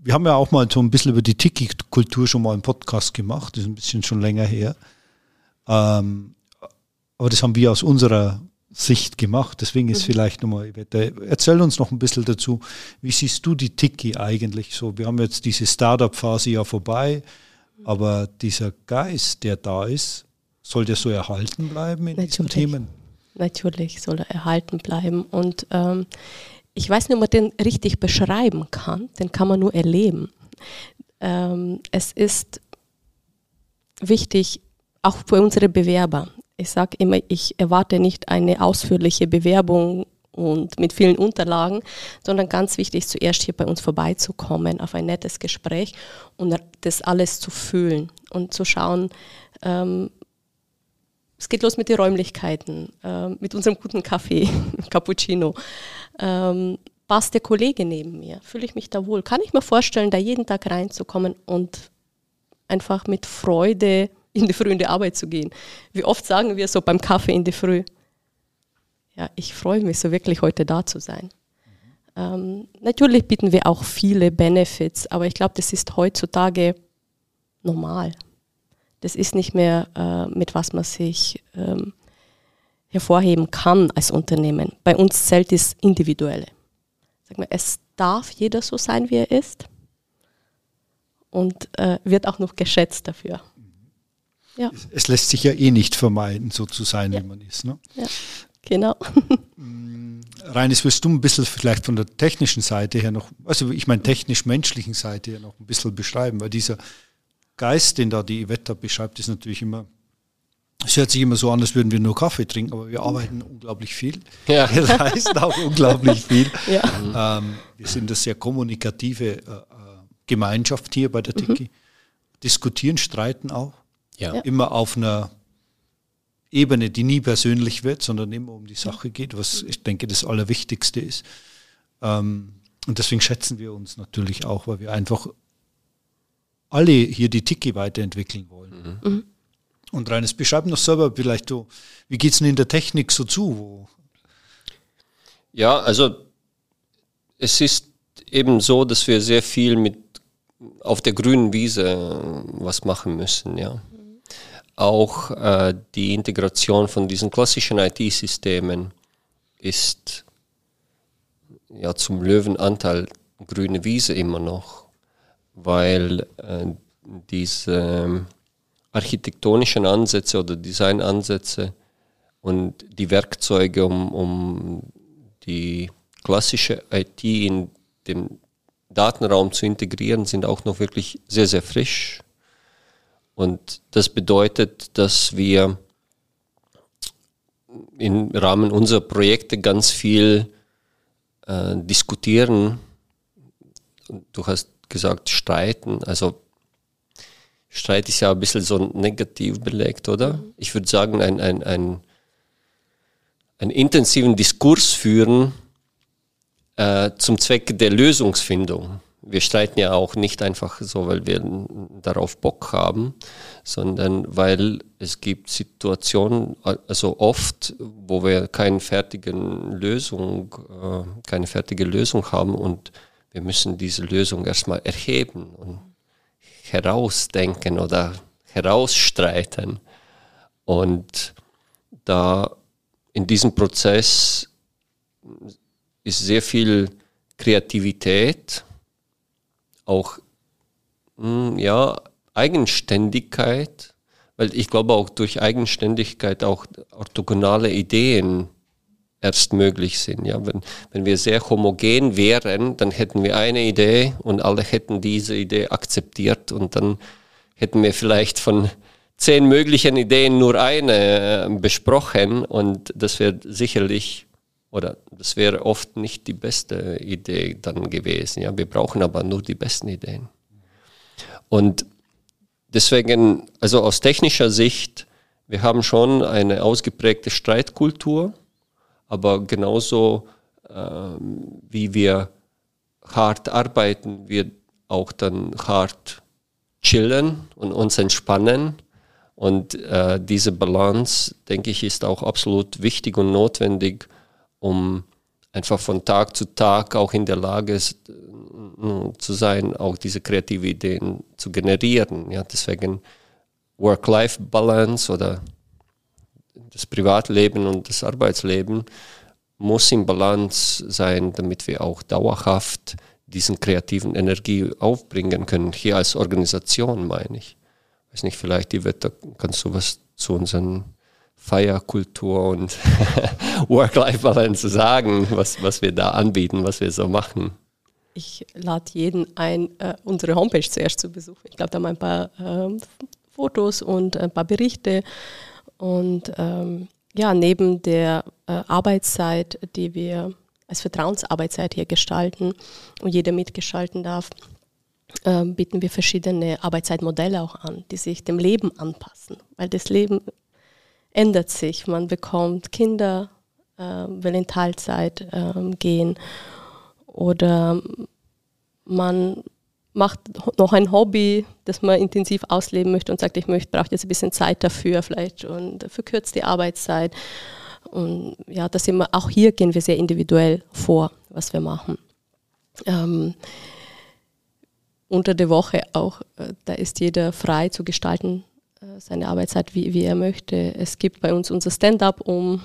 wir 0.00 0.14
haben 0.14 0.24
ja 0.26 0.34
auch 0.34 0.50
mal 0.50 0.68
so 0.70 0.80
ein 0.80 0.90
bisschen 0.90 1.12
über 1.12 1.22
die 1.22 1.34
Tiki-Kultur 1.34 2.26
schon 2.26 2.42
mal 2.42 2.52
einen 2.52 2.62
Podcast 2.62 3.14
gemacht, 3.14 3.56
das 3.56 3.62
ist 3.62 3.68
ein 3.68 3.74
bisschen 3.74 4.02
schon 4.02 4.20
länger 4.20 4.44
her. 4.44 4.76
Ähm, 5.66 6.34
aber 7.18 7.30
das 7.30 7.42
haben 7.42 7.54
wir 7.56 7.72
aus 7.72 7.82
unserer 7.82 8.40
Sicht 8.80 9.18
gemacht, 9.18 9.60
deswegen 9.60 9.88
ist 9.88 10.02
mhm. 10.02 10.12
vielleicht 10.12 10.42
nochmal, 10.42 10.72
erzähl 11.26 11.60
uns 11.60 11.78
noch 11.78 11.90
ein 11.90 11.98
bisschen 11.98 12.24
dazu, 12.24 12.60
wie 13.02 13.10
siehst 13.10 13.44
du 13.44 13.54
die 13.54 13.70
Tiki 13.70 14.16
eigentlich 14.16 14.74
so? 14.74 14.96
Wir 14.96 15.06
haben 15.06 15.18
jetzt 15.18 15.44
diese 15.44 15.66
Startup-Phase 15.66 16.50
ja 16.50 16.64
vorbei, 16.64 17.22
aber 17.84 18.28
dieser 18.40 18.72
Geist, 18.86 19.42
der 19.42 19.56
da 19.56 19.84
ist, 19.84 20.26
soll 20.62 20.84
der 20.84 20.96
so 20.96 21.10
erhalten 21.10 21.68
bleiben 21.68 22.06
in 22.06 22.16
Natürlich. 22.16 22.30
diesen 22.30 22.48
Themen? 22.48 22.88
natürlich 23.38 24.02
soll 24.02 24.18
er 24.18 24.30
erhalten 24.30 24.78
bleiben. 24.78 25.22
Und 25.22 25.66
ähm, 25.70 26.06
ich 26.74 26.88
weiß 26.88 27.08
nicht, 27.08 27.16
ob 27.16 27.20
man 27.20 27.30
den 27.30 27.52
richtig 27.64 28.00
beschreiben 28.00 28.66
kann, 28.70 29.08
den 29.18 29.32
kann 29.32 29.48
man 29.48 29.60
nur 29.60 29.74
erleben. 29.74 30.30
Ähm, 31.20 31.80
es 31.90 32.12
ist 32.12 32.60
wichtig, 34.00 34.60
auch 35.02 35.16
für 35.26 35.40
unsere 35.40 35.68
Bewerber. 35.68 36.28
Ich 36.60 36.70
sage 36.70 36.96
immer, 36.98 37.18
ich 37.28 37.54
erwarte 37.58 38.00
nicht 38.00 38.28
eine 38.28 38.60
ausführliche 38.60 39.28
Bewerbung 39.28 40.06
und 40.32 40.78
mit 40.80 40.92
vielen 40.92 41.16
Unterlagen, 41.16 41.82
sondern 42.26 42.48
ganz 42.48 42.78
wichtig, 42.78 43.06
zuerst 43.06 43.42
hier 43.42 43.54
bei 43.54 43.64
uns 43.64 43.80
vorbeizukommen, 43.80 44.80
auf 44.80 44.96
ein 44.96 45.06
nettes 45.06 45.38
Gespräch 45.38 45.94
und 46.36 46.56
das 46.80 47.00
alles 47.00 47.38
zu 47.38 47.52
fühlen 47.52 48.10
und 48.30 48.52
zu 48.52 48.64
schauen, 48.64 49.10
ähm, 49.62 50.10
es 51.38 51.48
geht 51.48 51.62
los 51.62 51.76
mit 51.76 51.88
den 51.88 51.96
Räumlichkeiten, 51.96 52.92
äh, 53.04 53.28
mit 53.28 53.54
unserem 53.54 53.76
guten 53.80 54.02
Kaffee, 54.02 54.48
Cappuccino. 54.90 55.54
Ähm, 56.18 56.78
passt 57.06 57.34
der 57.34 57.40
Kollege 57.40 57.84
neben 57.84 58.18
mir? 58.18 58.40
Fühle 58.42 58.64
ich 58.64 58.74
mich 58.74 58.90
da 58.90 59.06
wohl? 59.06 59.22
Kann 59.22 59.40
ich 59.44 59.52
mir 59.52 59.62
vorstellen, 59.62 60.10
da 60.10 60.18
jeden 60.18 60.46
Tag 60.46 60.68
reinzukommen 60.68 61.36
und 61.46 61.92
einfach 62.66 63.06
mit 63.06 63.26
Freude 63.26 64.10
in 64.38 64.46
die 64.46 64.52
Früh 64.52 64.70
in 64.70 64.78
die 64.78 64.86
Arbeit 64.86 65.16
zu 65.16 65.26
gehen? 65.26 65.50
Wie 65.92 66.04
oft 66.04 66.24
sagen 66.24 66.56
wir 66.56 66.68
so 66.68 66.80
beim 66.80 67.00
Kaffee 67.00 67.34
in 67.34 67.44
die 67.44 67.52
Früh? 67.52 67.84
Ja, 69.14 69.30
ich 69.34 69.54
freue 69.54 69.80
mich 69.80 69.98
so 69.98 70.12
wirklich 70.12 70.42
heute 70.42 70.64
da 70.64 70.86
zu 70.86 71.00
sein. 71.00 71.28
Ähm, 72.16 72.68
natürlich 72.80 73.26
bieten 73.26 73.52
wir 73.52 73.66
auch 73.66 73.84
viele 73.84 74.30
Benefits, 74.30 75.06
aber 75.08 75.26
ich 75.26 75.34
glaube, 75.34 75.54
das 75.56 75.72
ist 75.72 75.96
heutzutage 75.96 76.74
normal 77.62 78.12
das 79.00 79.14
ist 79.14 79.34
nicht 79.34 79.54
mehr, 79.54 79.88
äh, 79.94 80.26
mit 80.26 80.54
was 80.54 80.72
man 80.72 80.84
sich 80.84 81.42
ähm, 81.54 81.92
hervorheben 82.88 83.50
kann 83.50 83.90
als 83.92 84.10
Unternehmen. 84.10 84.72
Bei 84.82 84.96
uns 84.96 85.26
zählt 85.26 85.52
das 85.52 85.74
Individuelle. 85.80 86.46
Sag 87.24 87.38
mal, 87.38 87.46
es 87.50 87.78
darf 87.96 88.30
jeder 88.30 88.62
so 88.62 88.76
sein, 88.76 89.10
wie 89.10 89.16
er 89.16 89.30
ist 89.30 89.66
und 91.30 91.68
äh, 91.78 91.98
wird 92.04 92.26
auch 92.26 92.38
noch 92.38 92.56
geschätzt 92.56 93.06
dafür. 93.06 93.40
Ja. 94.58 94.70
Es, 94.74 94.88
es, 94.90 95.08
lässt 95.08 95.30
sich 95.30 95.44
ja 95.44 95.52
eh 95.52 95.70
nicht 95.70 95.94
vermeiden, 95.94 96.50
so 96.50 96.66
zu 96.66 96.82
sein, 96.84 97.12
ja. 97.12 97.22
wie 97.22 97.26
man 97.26 97.40
ist. 97.40 97.64
Ne? 97.64 97.78
Ja, 97.94 98.06
genau. 98.62 98.96
Mm, 99.60 100.20
Reines, 100.44 100.84
willst 100.84 101.04
du 101.04 101.08
ein 101.08 101.20
bisschen 101.20 101.44
vielleicht 101.44 101.84
von 101.84 101.96
der 101.96 102.06
technischen 102.06 102.62
Seite 102.62 103.00
her 103.00 103.10
noch, 103.10 103.28
also 103.44 103.72
ich 103.72 103.88
meine 103.88 104.04
technisch-menschlichen 104.04 104.94
Seite 104.94 105.32
her 105.32 105.40
noch 105.40 105.58
ein 105.58 105.66
bisschen 105.66 105.96
beschreiben, 105.96 106.40
weil 106.40 106.48
dieser 106.48 106.78
Geist, 107.56 107.98
den 107.98 108.08
da 108.08 108.22
die 108.22 108.42
Ivetta 108.42 108.74
beschreibt, 108.74 109.18
ist 109.18 109.26
natürlich 109.26 109.62
immer, 109.62 109.86
es 110.86 110.96
hört 110.96 111.10
sich 111.10 111.20
immer 111.20 111.34
so 111.34 111.50
an, 111.50 111.60
als 111.60 111.74
würden 111.74 111.90
wir 111.90 111.98
nur 111.98 112.14
Kaffee 112.14 112.46
trinken, 112.46 112.72
aber 112.72 112.88
wir 112.88 113.02
arbeiten 113.02 113.42
unglaublich 113.42 113.94
viel. 113.94 114.20
Ja. 114.46 114.70
Wir 114.72 114.88
reisen 114.88 115.36
auch 115.36 115.56
unglaublich 115.58 116.24
viel. 116.24 116.48
Ja. 116.68 117.38
Ähm, 117.38 117.56
wir 117.76 117.88
sind 117.88 118.08
eine 118.08 118.14
sehr 118.14 118.36
kommunikative 118.36 119.38
äh, 119.38 119.50
äh 119.50 119.64
Gemeinschaft 120.28 120.94
hier 120.94 121.10
bei 121.10 121.20
der 121.20 121.34
mhm. 121.34 121.46
Tiki. 121.46 121.64
Mhm. 121.64 121.68
Diskutieren, 122.44 122.96
streiten 122.96 123.50
auch. 123.50 123.72
Ja. 124.18 124.32
Immer 124.40 124.72
auf 124.72 124.96
einer 124.96 125.30
Ebene, 126.50 126.90
die 126.90 127.04
nie 127.04 127.20
persönlich 127.20 127.84
wird, 127.84 128.02
sondern 128.02 128.32
immer 128.32 128.52
um 128.52 128.66
die 128.66 128.74
Sache 128.74 129.10
geht, 129.10 129.36
was 129.36 129.62
ich 129.62 129.82
denke 129.84 130.06
das 130.06 130.24
Allerwichtigste 130.24 131.00
ist. 131.00 131.24
Ähm, 132.02 132.54
und 132.86 132.98
deswegen 132.98 133.20
schätzen 133.20 133.58
wir 133.58 133.72
uns 133.72 133.96
natürlich 133.96 134.44
auch, 134.44 134.66
weil 134.66 134.80
wir 134.80 134.92
einfach 134.92 135.28
alle 136.68 136.92
hier 136.92 137.30
die 137.30 137.44
Tiki 137.44 137.74
weiterentwickeln 137.74 138.50
wollen. 138.50 138.98
Mhm. 139.02 139.10
mhm. 139.10 139.24
Und 139.90 140.10
Reines, 140.10 140.34
beschreib 140.34 140.66
noch 140.66 140.76
selber 140.76 141.10
vielleicht, 141.16 141.48
du, 141.48 141.66
wie 142.10 142.18
geht 142.18 142.32
es 142.32 142.40
denn 142.40 142.48
in 142.48 142.56
der 142.56 142.68
Technik 142.68 143.10
so 143.10 143.24
zu? 143.24 143.88
Ja, 145.54 145.78
also 145.78 146.26
es 147.38 147.62
ist 147.62 147.86
eben 148.30 148.60
so, 148.60 148.84
dass 148.84 149.06
wir 149.06 149.22
sehr 149.22 149.42
viel 149.42 149.76
mit 149.76 149.96
auf 150.80 151.00
der 151.00 151.14
grünen 151.14 151.54
Wiese 151.54 151.88
äh, 151.88 152.62
was 152.62 152.84
machen 152.84 153.16
müssen, 153.16 153.56
ja 153.56 153.82
auch 154.78 155.32
äh, 155.32 155.74
die 155.94 156.14
Integration 156.14 156.86
von 156.86 157.08
diesen 157.08 157.30
klassischen 157.30 157.78
IT-Systemen 157.78 158.92
ist 159.58 160.24
ja 161.68 161.94
zum 161.94 162.22
Löwenanteil 162.22 163.08
grüne 163.44 163.82
Wiese 163.84 164.14
immer 164.14 164.38
noch, 164.38 164.86
weil 165.54 166.26
äh, 166.36 166.66
diese 167.30 168.04
ähm, 168.04 168.26
architektonischen 168.92 169.84
Ansätze 169.84 170.38
oder 170.38 170.54
Designansätze 170.54 171.72
und 172.40 172.84
die 172.98 173.10
Werkzeuge, 173.10 173.84
um, 173.84 174.12
um 174.12 174.82
die 175.44 175.90
klassische 176.22 176.84
IT 176.92 177.24
in 177.24 177.70
dem 178.06 178.38
Datenraum 178.90 179.50
zu 179.50 179.66
integrieren, 179.66 180.24
sind 180.24 180.44
auch 180.44 180.64
noch 180.64 180.78
wirklich 180.78 181.20
sehr, 181.26 181.48
sehr 181.48 181.62
frisch 181.62 182.20
und 183.38 183.82
das 183.92 184.08
bedeutet, 184.08 184.98
dass 184.98 185.36
wir 185.36 185.78
im 187.96 188.32
Rahmen 188.32 188.72
unserer 188.72 189.00
Projekte 189.00 189.58
ganz 189.58 189.92
viel 189.92 190.52
äh, 191.46 191.76
diskutieren. 191.76 192.80
Du 194.32 194.44
hast 194.44 194.70
gesagt, 194.88 195.28
streiten. 195.30 196.02
Also 196.02 196.40
Streit 197.68 198.08
ist 198.08 198.18
ja 198.18 198.32
ein 198.32 198.40
bisschen 198.40 198.62
so 198.62 198.90
negativ 198.92 199.60
belegt, 199.60 200.08
oder? 200.08 200.42
Ich 200.56 200.74
würde 200.74 200.88
sagen, 200.88 201.22
ein, 201.22 201.40
ein, 201.40 201.62
ein, 201.62 202.00
einen 203.58 203.70
intensiven 203.70 204.34
Diskurs 204.34 204.94
führen 204.94 205.52
äh, 206.74 207.12
zum 207.18 207.38
Zwecke 207.38 207.74
der 207.74 207.90
Lösungsfindung 207.90 208.98
wir 209.30 209.40
streiten 209.40 209.78
ja 209.78 209.92
auch 209.92 210.14
nicht 210.16 210.42
einfach 210.42 210.80
so, 210.80 211.06
weil 211.06 211.26
wir 211.26 211.42
darauf 212.02 212.38
Bock 212.38 212.72
haben, 212.72 213.14
sondern 213.62 214.24
weil 214.28 214.80
es 214.98 215.20
gibt 215.20 215.50
Situationen, 215.50 216.56
also 216.62 217.18
oft, 217.18 217.74
wo 217.78 218.24
wir 218.24 218.48
keine 218.48 218.80
fertige 218.80 219.32
Lösung, 219.32 220.54
äh, 220.70 221.28
keine 221.28 221.46
fertige 221.46 221.84
Lösung 221.84 222.32
haben 222.32 222.54
und 222.54 222.92
wir 223.32 223.42
müssen 223.42 223.76
diese 223.76 224.02
Lösung 224.04 224.46
erstmal 224.46 224.80
erheben 224.84 225.50
und 225.50 225.80
herausdenken 226.62 227.78
oder 227.78 228.14
herausstreiten. 228.52 229.80
Und 230.64 231.34
da 232.04 232.50
in 233.12 233.26
diesem 233.26 233.54
Prozess 233.54 234.48
ist 236.04 236.18
sehr 236.18 236.42
viel 236.42 236.88
Kreativität, 237.36 238.64
auch 239.88 240.18
mh, 241.16 241.50
hm, 241.50 241.58
ja, 241.58 241.96
Eigenständigkeit, 242.34 243.94
weil 244.36 244.54
ich 244.54 244.68
glaube 244.68 244.92
auch 244.94 245.08
durch 245.08 245.42
Eigenständigkeit 245.42 246.44
auch 246.44 246.66
orthogonale 246.92 247.70
Ideen 247.70 248.48
erst 249.20 249.52
möglich 249.52 249.98
sind. 249.98 250.24
Ja, 250.24 250.46
wenn, 250.46 250.60
wenn 250.92 251.04
wir 251.04 251.18
sehr 251.18 251.40
homogen 251.50 252.16
wären, 252.16 252.76
dann 252.76 252.92
hätten 252.92 253.24
wir 253.24 253.36
eine 253.36 253.62
Idee 253.62 254.14
und 254.20 254.44
alle 254.44 254.62
hätten 254.62 255.00
diese 255.00 255.34
Idee 255.34 255.68
akzeptiert 255.68 256.52
und 256.52 256.76
dann 256.76 256.98
hätten 257.56 257.82
wir 257.82 257.92
vielleicht 257.92 258.38
von 258.38 258.70
zehn 259.16 259.46
möglichen 259.46 259.96
Ideen 259.96 260.38
nur 260.38 260.60
eine 260.60 261.46
äh, 261.46 261.48
besprochen 261.50 262.44
und 262.44 262.92
das 262.94 263.18
wäre 263.18 263.40
sicherlich 263.42 264.27
oder 264.70 264.98
das 265.10 265.36
wäre 265.36 265.64
oft 265.64 265.96
nicht 265.96 266.26
die 266.26 266.34
beste 266.34 266.98
Idee 267.00 267.56
dann 267.60 267.88
gewesen. 267.88 268.42
Ja, 268.42 268.56
wir 268.56 268.66
brauchen 268.66 269.02
aber 269.02 269.22
nur 269.22 269.42
die 269.42 269.54
besten 269.54 269.88
Ideen. 269.88 270.28
Und 271.48 271.86
deswegen, 272.68 273.46
also 273.60 273.82
aus 273.82 274.00
technischer 274.00 274.50
Sicht, 274.50 275.06
wir 275.46 275.62
haben 275.62 275.82
schon 275.82 276.22
eine 276.22 276.62
ausgeprägte 276.62 277.30
Streitkultur, 277.30 278.34
aber 279.06 279.40
genauso 279.44 280.28
äh, 280.68 280.74
wie 281.70 281.94
wir 281.94 282.28
hart 283.06 283.48
arbeiten, 283.48 284.28
wir 284.28 284.50
auch 284.88 285.12
dann 285.12 285.54
hart 285.66 286.22
chillen 286.82 287.48
und 287.56 287.72
uns 287.72 287.96
entspannen. 287.96 288.74
Und 289.34 289.74
äh, 289.74 290.20
diese 290.20 290.52
Balance, 290.52 291.34
denke 291.48 291.70
ich, 291.70 291.84
ist 291.84 292.04
auch 292.04 292.22
absolut 292.22 292.82
wichtig 292.82 293.16
und 293.16 293.32
notwendig, 293.32 294.08
um 294.60 295.04
einfach 295.52 295.80
von 295.80 296.04
Tag 296.04 296.36
zu 296.36 296.54
Tag 296.54 296.94
auch 296.94 297.12
in 297.12 297.26
der 297.26 297.36
Lage 297.36 297.78
zu 297.78 299.32
sein, 299.32 299.76
auch 299.76 299.96
diese 299.96 300.20
kreative 300.20 300.68
Ideen 300.68 301.24
zu 301.36 301.50
generieren. 301.50 302.30
Ja, 302.30 302.44
deswegen 302.44 303.00
Work-Life-Balance 303.78 305.12
oder 305.12 305.42
das 306.70 306.86
Privatleben 306.86 307.66
und 307.66 307.88
das 307.88 308.04
Arbeitsleben 308.04 308.84
muss 309.58 309.90
in 309.90 310.06
Balance 310.06 310.84
sein, 310.88 311.32
damit 311.32 311.66
wir 311.66 311.80
auch 311.80 312.02
dauerhaft 312.02 312.96
diesen 313.26 313.58
kreativen 313.60 314.14
Energie 314.14 314.70
aufbringen 314.78 315.46
können. 315.46 315.72
Hier 315.72 315.96
als 315.96 316.16
Organisation 316.16 317.06
meine 317.06 317.38
ich. 317.38 317.56
Weiß 318.12 318.22
nicht, 318.22 318.36
vielleicht 318.36 318.72
Wetter, 318.84 319.12
kannst 319.36 319.64
du 319.64 319.74
was 319.74 320.00
zu 320.14 320.34
unseren 320.34 320.84
Feierkultur 321.38 322.48
und 322.48 322.76
Work-Life-Balance 323.68 324.68
sagen, 324.68 325.26
was, 325.30 325.62
was 325.62 325.80
wir 325.80 325.92
da 325.92 326.10
anbieten, 326.10 326.64
was 326.64 326.80
wir 326.80 326.90
so 326.90 327.08
machen. 327.08 327.52
Ich 328.12 328.44
lade 328.54 328.90
jeden 328.92 329.26
ein, 329.36 329.70
äh, 329.78 329.94
unsere 330.04 330.34
Homepage 330.34 330.68
zuerst 330.68 331.00
zu 331.00 331.08
besuchen. 331.08 331.40
Ich 331.48 331.56
glaube, 331.56 331.70
da 331.70 331.76
haben 331.76 331.84
wir 331.84 331.88
ein 331.90 331.96
paar 331.96 332.30
äh, 332.38 332.76
Fotos 333.30 333.80
und 333.80 334.16
ein 334.16 334.32
paar 334.32 334.44
Berichte. 334.44 335.04
Und 335.76 336.32
ähm, 336.36 336.88
ja, 337.16 337.32
neben 337.32 337.80
der 337.82 338.24
äh, 338.46 338.62
Arbeitszeit, 338.66 339.58
die 339.76 339.94
wir 339.94 340.34
als 340.66 340.80
Vertrauensarbeitszeit 340.80 341.74
hier 341.74 341.86
gestalten 341.86 342.52
und 343.00 343.14
jeder 343.14 343.32
mitgestalten 343.32 344.02
darf, 344.02 344.30
ähm, 345.24 345.54
bieten 345.54 345.80
wir 345.80 345.88
verschiedene 345.88 346.62
Arbeitszeitmodelle 346.62 347.40
auch 347.40 347.54
an, 347.54 347.84
die 347.90 347.96
sich 347.96 348.24
dem 348.24 348.38
Leben 348.38 348.76
anpassen. 348.78 349.36
Weil 349.56 349.68
das 349.68 349.88
Leben 349.88 350.20
ändert 351.18 351.50
sich. 351.50 351.88
Man 351.88 352.06
bekommt 352.06 352.70
Kinder, 352.70 353.28
äh, 353.76 353.82
will 353.82 354.36
in 354.36 354.46
Teilzeit 354.46 355.26
äh, 355.32 355.70
gehen 355.78 356.16
oder 357.06 357.82
man 358.84 359.42
macht 359.94 360.20
noch 360.58 360.72
ein 360.72 360.92
Hobby, 360.92 361.44
das 361.64 361.82
man 361.82 362.00
intensiv 362.00 362.42
ausleben 362.48 362.92
möchte 362.92 363.10
und 363.10 363.18
sagt, 363.18 363.36
ich 363.36 363.48
möchte, 363.48 363.72
brauche 363.72 363.88
jetzt 363.90 364.04
ein 364.04 364.08
bisschen 364.08 364.30
Zeit 364.30 364.62
dafür 364.62 365.02
vielleicht 365.02 365.44
und 365.44 365.90
verkürzt 365.90 366.36
die 366.36 366.44
Arbeitszeit. 366.44 367.12
Und 367.90 368.36
ja, 368.46 368.68
das 368.68 368.86
immer, 368.86 369.08
auch 369.10 369.28
hier 369.28 369.50
gehen 369.50 369.74
wir 369.74 369.82
sehr 369.82 369.96
individuell 369.96 370.62
vor, 370.70 371.10
was 371.30 371.52
wir 371.52 371.60
machen. 371.60 371.98
Ähm, 372.86 373.34
unter 375.08 375.34
der 375.34 375.48
Woche 375.48 375.82
auch, 375.94 376.20
äh, 376.36 376.52
da 376.64 376.74
ist 376.74 377.00
jeder 377.00 377.32
frei 377.32 377.70
zu 377.70 377.82
gestalten, 377.82 378.44
seine 379.00 379.28
Arbeitszeit, 379.28 379.74
wie, 379.74 379.94
wie 379.94 380.04
er 380.04 380.14
möchte. 380.14 380.74
Es 380.74 380.98
gibt 380.98 381.20
bei 381.20 381.32
uns 381.32 381.50
unser 381.50 381.70
Stand-up 381.70 382.20
um 382.22 382.62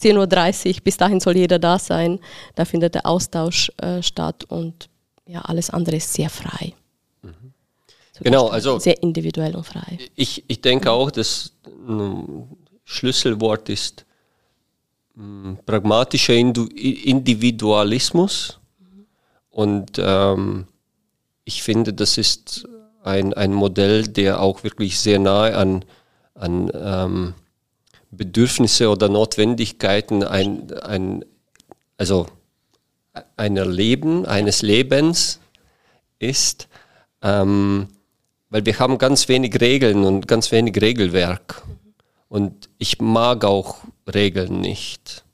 10.30 0.00 0.68
Uhr, 0.68 0.74
bis 0.84 0.96
dahin 0.96 1.20
soll 1.20 1.36
jeder 1.36 1.58
da 1.58 1.78
sein. 1.78 2.18
Da 2.54 2.64
findet 2.64 2.94
der 2.94 3.06
Austausch 3.06 3.70
äh, 3.78 4.02
statt 4.02 4.44
und 4.44 4.88
ja, 5.26 5.40
alles 5.42 5.70
andere 5.70 5.96
ist 5.96 6.12
sehr 6.12 6.30
frei. 6.30 6.74
Mhm. 7.22 7.52
Genau, 8.20 8.48
also 8.48 8.78
sehr 8.78 9.02
individuell 9.02 9.56
und 9.56 9.64
frei. 9.64 9.98
Ich, 10.14 10.44
ich 10.48 10.60
denke 10.60 10.90
auch, 10.90 11.10
das 11.10 11.52
Schlüsselwort 12.84 13.68
ist 13.68 14.06
mh, 15.14 15.58
pragmatischer 15.66 16.34
Individualismus. 16.34 18.58
Mhm. 18.78 19.06
Und 19.50 19.92
ähm, 19.98 20.66
ich 21.44 21.62
finde, 21.62 21.92
das 21.92 22.18
ist 22.18 22.66
ein, 23.06 23.32
ein 23.34 23.52
Modell, 23.52 24.08
der 24.08 24.40
auch 24.40 24.64
wirklich 24.64 24.98
sehr 24.98 25.18
nahe 25.18 25.56
an, 25.56 25.84
an 26.34 26.70
ähm, 26.74 27.34
Bedürfnisse 28.10 28.90
oder 28.90 29.08
Notwendigkeiten 29.08 30.22
ein, 30.22 30.72
ein, 30.82 31.24
also 31.96 32.26
einer 33.36 33.64
Leben, 33.64 34.26
eines 34.26 34.62
Lebens 34.62 35.40
ist, 36.18 36.68
ähm, 37.22 37.88
weil 38.50 38.66
wir 38.66 38.78
haben 38.78 38.98
ganz 38.98 39.28
wenig 39.28 39.60
Regeln 39.60 40.04
und 40.04 40.28
ganz 40.28 40.52
wenig 40.52 40.80
Regelwerk. 40.80 41.62
Und 42.28 42.68
ich 42.78 43.00
mag 43.00 43.44
auch 43.44 43.78
Regeln 44.12 44.60
nicht. 44.60 45.24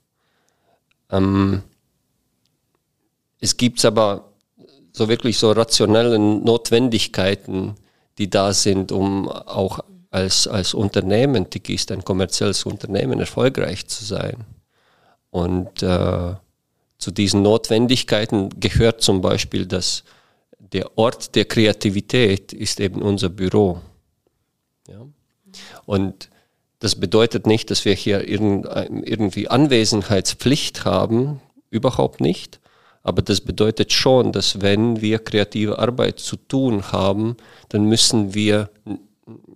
Ähm, 1.09 1.63
es 3.39 3.57
gibt 3.57 3.83
aber 3.83 4.32
so 4.93 5.09
wirklich 5.09 5.37
so 5.37 5.51
rationelle 5.51 6.19
Notwendigkeiten, 6.19 7.75
die 8.17 8.29
da 8.29 8.53
sind, 8.53 8.91
um 8.91 9.27
auch 9.27 9.79
als, 10.11 10.47
als 10.47 10.75
Unternehmen, 10.75 11.49
Tiki 11.49 11.73
ist 11.73 11.91
ein 11.91 12.03
kommerzielles 12.03 12.65
Unternehmen, 12.65 13.19
erfolgreich 13.19 13.87
zu 13.87 14.05
sein. 14.05 14.45
Und 15.31 15.81
äh, 15.81 16.35
zu 16.99 17.11
diesen 17.11 17.41
Notwendigkeiten 17.41 18.49
gehört 18.59 19.01
zum 19.01 19.21
Beispiel, 19.21 19.65
dass 19.65 20.03
der 20.59 20.95
Ort 20.97 21.33
der 21.33 21.45
Kreativität 21.45 22.53
ist 22.53 22.79
eben 22.79 23.01
unser 23.01 23.29
Büro. 23.29 23.81
Ja? 24.87 25.01
Und 25.85 26.29
das 26.77 26.95
bedeutet 26.95 27.47
nicht, 27.47 27.71
dass 27.71 27.85
wir 27.85 27.93
hier 27.93 28.27
irgendwie 28.27 29.47
Anwesenheitspflicht 29.47 30.85
haben, 30.85 31.41
überhaupt 31.71 32.21
nicht. 32.21 32.59
Aber 33.03 33.21
das 33.21 33.41
bedeutet 33.41 33.91
schon, 33.91 34.31
dass 34.31 34.61
wenn 34.61 35.01
wir 35.01 35.19
kreative 35.19 35.77
Arbeit 35.77 36.19
zu 36.19 36.37
tun 36.37 36.91
haben, 36.91 37.37
dann 37.69 37.83
müssen 37.83 38.33
wir 38.33 38.71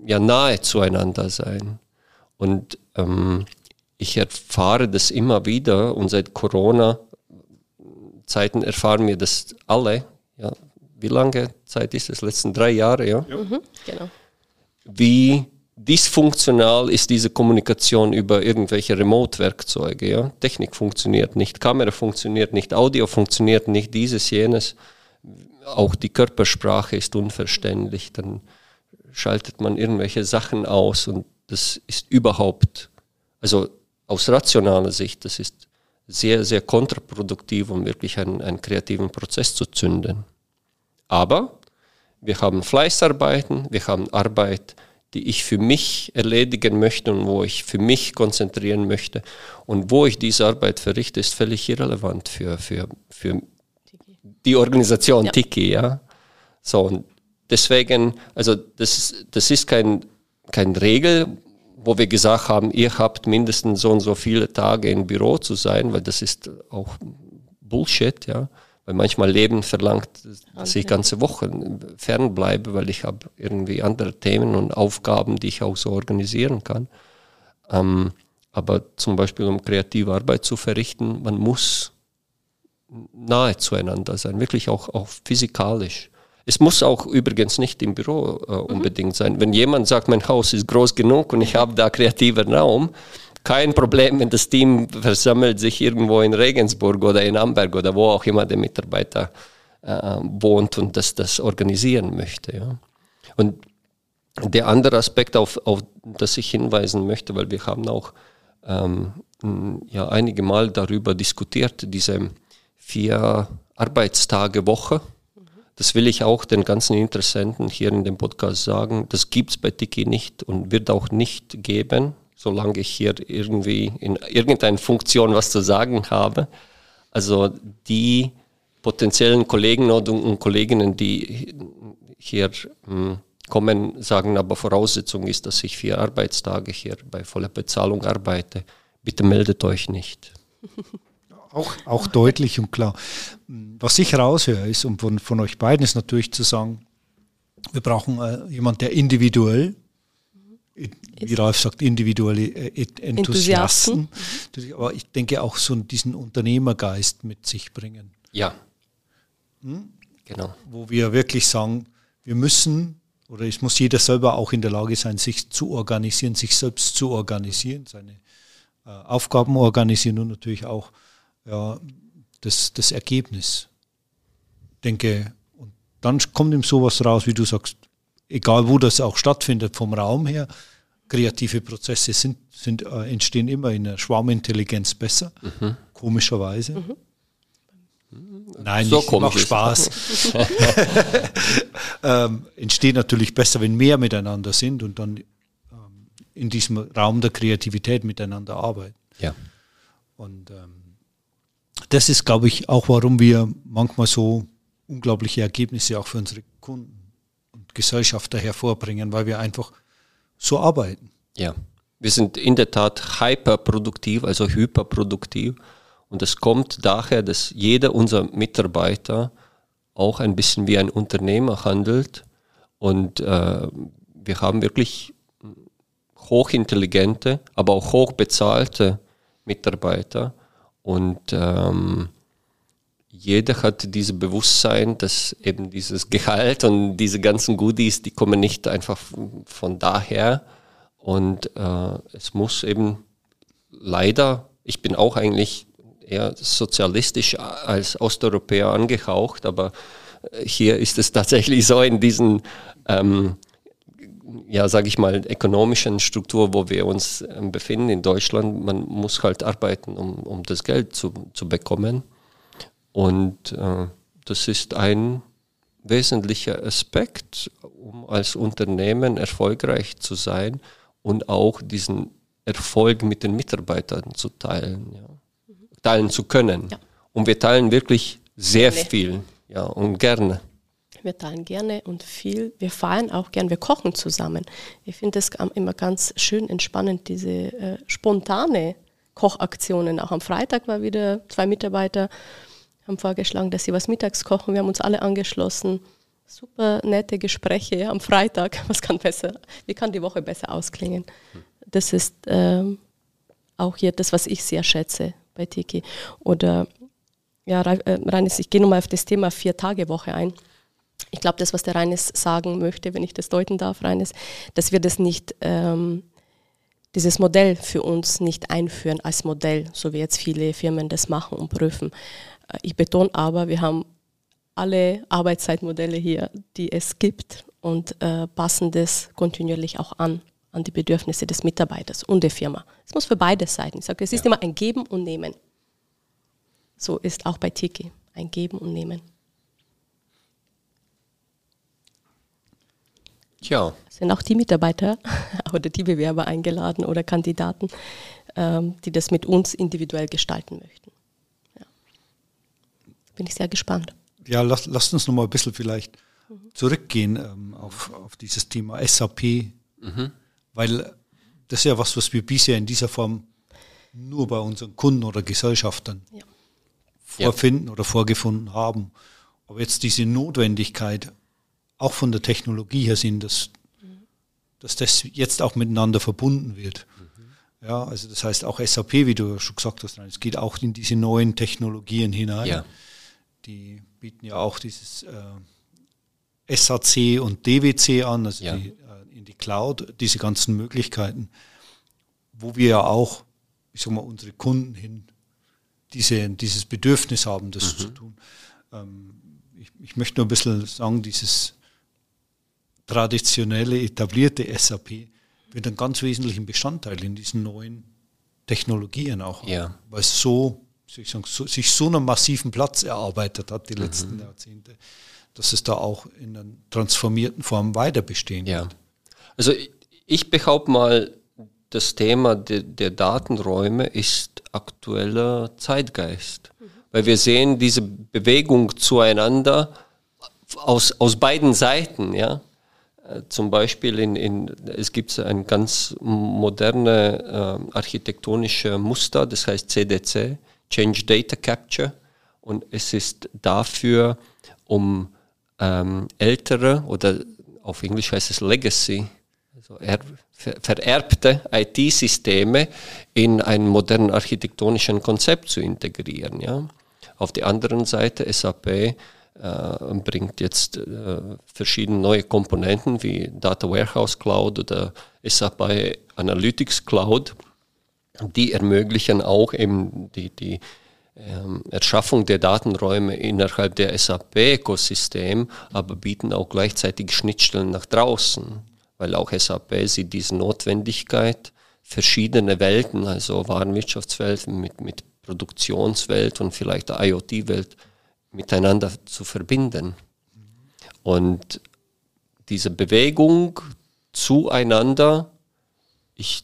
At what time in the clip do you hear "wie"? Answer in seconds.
11.00-11.08, 14.86-15.46, 150.78-151.34, 177.28-177.34, 220.68-220.78, 299.66-299.74, 319.94-320.00, 378.94-379.16, 463.04-463.30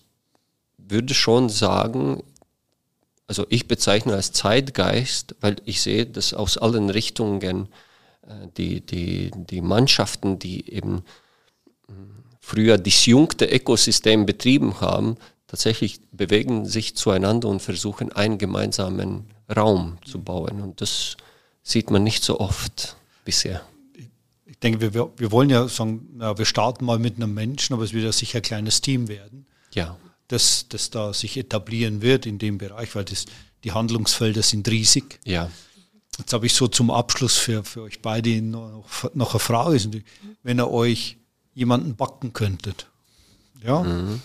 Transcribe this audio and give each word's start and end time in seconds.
würde 0.93 1.13
schon 1.13 1.49
sagen, 1.49 2.23
also 3.27 3.45
ich 3.49 3.67
bezeichne 3.67 4.13
als 4.13 4.31
Zeitgeist, 4.31 5.35
weil 5.41 5.57
ich 5.65 5.81
sehe, 5.81 6.05
dass 6.05 6.33
aus 6.33 6.57
allen 6.57 6.89
Richtungen 6.89 7.67
äh, 8.27 8.47
die, 8.57 8.81
die, 8.81 9.31
die 9.35 9.61
Mannschaften, 9.61 10.39
die 10.39 10.71
eben 10.71 11.03
hm, 11.87 12.23
früher 12.39 12.77
disjunkte 12.77 13.45
Ökosystem 13.45 14.25
betrieben 14.25 14.79
haben, 14.79 15.17
tatsächlich 15.47 15.99
bewegen 16.11 16.65
sich 16.65 16.95
zueinander 16.95 17.47
und 17.47 17.61
versuchen 17.61 18.11
einen 18.11 18.37
gemeinsamen 18.37 19.25
Raum 19.53 19.97
zu 20.05 20.21
bauen. 20.21 20.61
Und 20.61 20.81
das 20.81 21.17
sieht 21.63 21.91
man 21.91 22.03
nicht 22.03 22.23
so 22.23 22.39
oft 22.39 22.97
bisher. 23.25 23.61
Ich 24.45 24.59
denke, 24.59 24.93
wir, 24.93 25.11
wir 25.15 25.31
wollen 25.31 25.49
ja 25.49 25.67
sagen, 25.67 26.07
na, 26.15 26.37
wir 26.37 26.45
starten 26.45 26.85
mal 26.85 26.99
mit 26.99 27.15
einem 27.15 27.33
Menschen, 27.33 27.73
aber 27.73 27.83
es 27.83 27.93
wird 27.93 28.03
ja 28.05 28.11
sicher 28.11 28.39
ein 28.39 28.43
kleines 28.43 28.81
Team 28.81 29.07
werden. 29.07 29.45
Ja. 29.73 29.97
Das, 30.27 30.67
das 30.69 30.89
da 30.89 31.13
sich 31.13 31.37
etablieren 31.37 32.01
wird 32.01 32.25
in 32.25 32.39
dem 32.39 32.57
Bereich, 32.57 32.95
weil 32.95 33.05
das, 33.05 33.25
die 33.63 33.71
Handlungsfelder 33.71 34.41
sind 34.41 34.67
riesig. 34.69 35.19
Ja. 35.25 35.51
Jetzt 36.17 36.33
habe 36.33 36.45
ich 36.45 36.53
so 36.53 36.67
zum 36.67 36.91
Abschluss 36.91 37.37
für, 37.37 37.63
für 37.63 37.83
euch 37.83 38.01
beide 38.01 38.41
noch, 38.41 39.13
noch 39.13 39.31
eine 39.33 39.39
Frage. 39.39 40.03
Wenn 40.43 40.59
ihr 40.59 40.69
euch 40.69 41.17
jemanden 41.53 41.95
backen 41.95 42.33
könntet, 42.33 42.87
ja? 43.63 43.81
Mhm. 43.81 44.21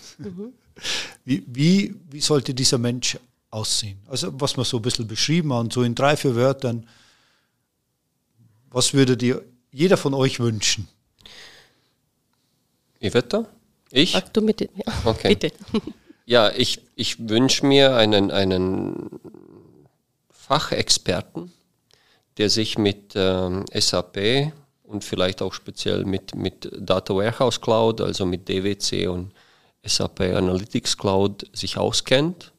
Wie, 1.25 1.43
wie, 1.47 1.95
wie 2.09 2.21
sollte 2.21 2.53
dieser 2.53 2.77
Mensch 2.77 3.17
aussehen? 3.51 3.99
Also 4.07 4.39
was 4.39 4.57
wir 4.57 4.65
so 4.65 4.77
ein 4.77 4.81
bisschen 4.81 5.07
beschrieben 5.07 5.53
haben, 5.53 5.71
so 5.71 5.83
in 5.83 5.95
drei, 5.95 6.15
vier 6.15 6.35
Wörtern. 6.35 6.87
Was 8.69 8.93
würde 8.93 9.17
dir 9.17 9.43
jeder 9.71 9.97
von 9.97 10.13
euch 10.13 10.39
wünschen? 10.39 10.87
Iveta? 12.99 13.47
Ich? 13.91 14.11
Sag 14.13 14.33
du 14.33 14.41
mit, 14.41 14.61
ja. 14.61 14.67
Okay. 15.05 15.29
Bitte. 15.29 15.51
Ja, 16.25 16.51
ich, 16.55 16.81
ich 16.95 17.27
wünsche 17.27 17.65
mir 17.65 17.95
einen, 17.95 18.29
einen 18.29 19.19
Fachexperten, 20.29 21.51
der 22.37 22.51
sich 22.51 22.77
mit 22.77 23.13
ähm, 23.15 23.65
SAP 23.73 24.53
und 24.83 25.03
vielleicht 25.03 25.41
auch 25.41 25.55
speziell 25.55 26.05
mit, 26.05 26.35
mit 26.35 26.69
Data 26.77 27.15
Warehouse 27.15 27.59
Cloud, 27.59 28.01
also 28.01 28.27
mit 28.27 28.47
DWC 28.47 29.07
und 29.07 29.33
SAP 29.83 30.19
Analytics 30.19 30.97
Cloud 30.97 31.47
sich 31.51 31.77
auskennt 31.77 32.53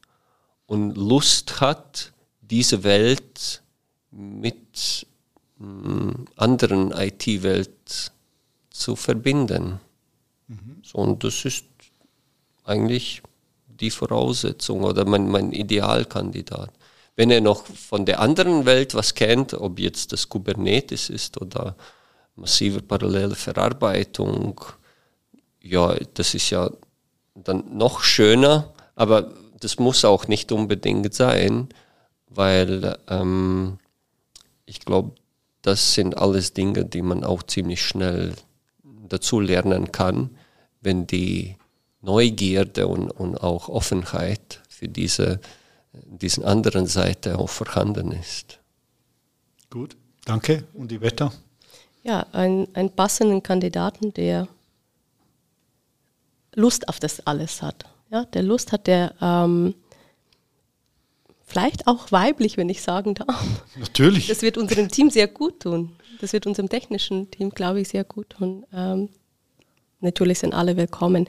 und 0.67 0.97
Lust 0.97 1.61
hat, 1.61 2.13
diese 2.41 2.83
Welt 2.83 3.63
mit 4.11 5.07
mh, 5.59 6.25
anderen 6.37 6.91
IT-Welt 6.91 8.13
zu 8.71 8.97
verbinden. 8.97 9.79
So, 10.83 10.99
und 10.99 11.23
das 11.25 11.45
ist 11.45 11.65
eigentlich 12.65 13.23
die 13.67 13.91
Voraussetzung 13.91 14.83
oder 14.83 15.05
mein, 15.05 15.29
mein 15.29 15.53
Idealkandidat. 15.53 16.73
Wenn 17.17 17.31
er 17.31 17.41
noch 17.41 17.67
von 17.67 18.07
der 18.07 18.21
anderen 18.21 18.67
Welt 18.67 18.95
was 18.95 19.15
kennt, 19.15 19.55
ob 19.55 19.79
jetzt 19.79 20.13
das 20.13 20.29
Kubernetes 20.29 21.11
ist 21.11 21.41
oder 21.41 21.77
massive 22.37 22.83
parallele 22.83 23.35
Verarbeitung, 23.35 24.61
ja, 25.63 25.95
das 26.15 26.35
ist 26.35 26.51
ja 26.51 26.71
dann 27.35 27.77
noch 27.77 28.03
schöner, 28.03 28.73
aber 28.95 29.33
das 29.61 29.79
muss 29.79 30.05
auch 30.05 30.29
nicht 30.29 30.53
unbedingt 30.53 31.15
sein, 31.15 31.69
weil 32.29 32.97
ähm, 33.09 33.79
ich 34.65 34.81
glaube, 34.81 35.13
das 35.63 35.95
sind 35.95 36.17
alles 36.17 36.55
Dinge, 36.55 36.87
die 36.87 37.03
man 37.03 37.25
auch 37.25 37.43
ziemlich 37.43 37.83
schnell 37.83 38.35
dazu 39.09 39.41
lernen 39.41 39.93
kann, 39.93 40.31
wenn 40.81 41.07
die 41.07 41.57
Neugierde 42.03 42.87
und, 42.89 43.11
und 43.11 43.37
auch 43.37 43.69
Offenheit 43.69 44.61
für 44.69 44.89
diese 44.89 45.41
diesen 45.93 46.45
anderen 46.45 46.87
Seite 46.87 47.39
auch 47.39 47.49
vorhanden 47.49 48.13
ist. 48.13 48.59
Gut, 49.71 49.97
danke. 50.25 50.65
Und 50.75 50.91
die 50.91 51.01
Wetter? 51.01 51.33
Ja, 52.03 52.27
ein, 52.33 52.69
einen 52.75 52.91
passenden 52.91 53.43
Kandidaten, 53.43 54.13
der 54.15 54.49
Lust 56.55 56.89
auf 56.89 56.99
das 56.99 57.27
alles 57.27 57.63
hat. 57.63 57.85
Ja, 58.11 58.25
der 58.25 58.43
Lust 58.43 58.73
hat, 58.73 58.87
der 58.87 59.15
ähm, 59.21 59.75
vielleicht 61.45 61.87
auch 61.87 62.11
weiblich, 62.11 62.57
wenn 62.57 62.69
ich 62.69 62.83
sagen 62.83 63.15
darf. 63.15 63.45
Natürlich. 63.77 64.29
Das 64.29 64.43
wird 64.43 64.59
unserem 64.59 64.89
Team 64.89 65.11
sehr 65.11 65.29
gut 65.29 65.61
tun. 65.61 65.95
Das 66.21 66.33
wird 66.33 66.47
unserem 66.47 66.69
technischen 66.69 67.31
Team, 67.31 67.51
glaube 67.51 67.81
ich, 67.81 67.89
sehr 67.89 68.05
gut 68.05 68.31
tun. 68.31 68.67
Ähm, 68.73 69.11
natürlich 70.01 70.39
sind 70.39 70.55
alle 70.55 70.77
willkommen. 70.77 71.29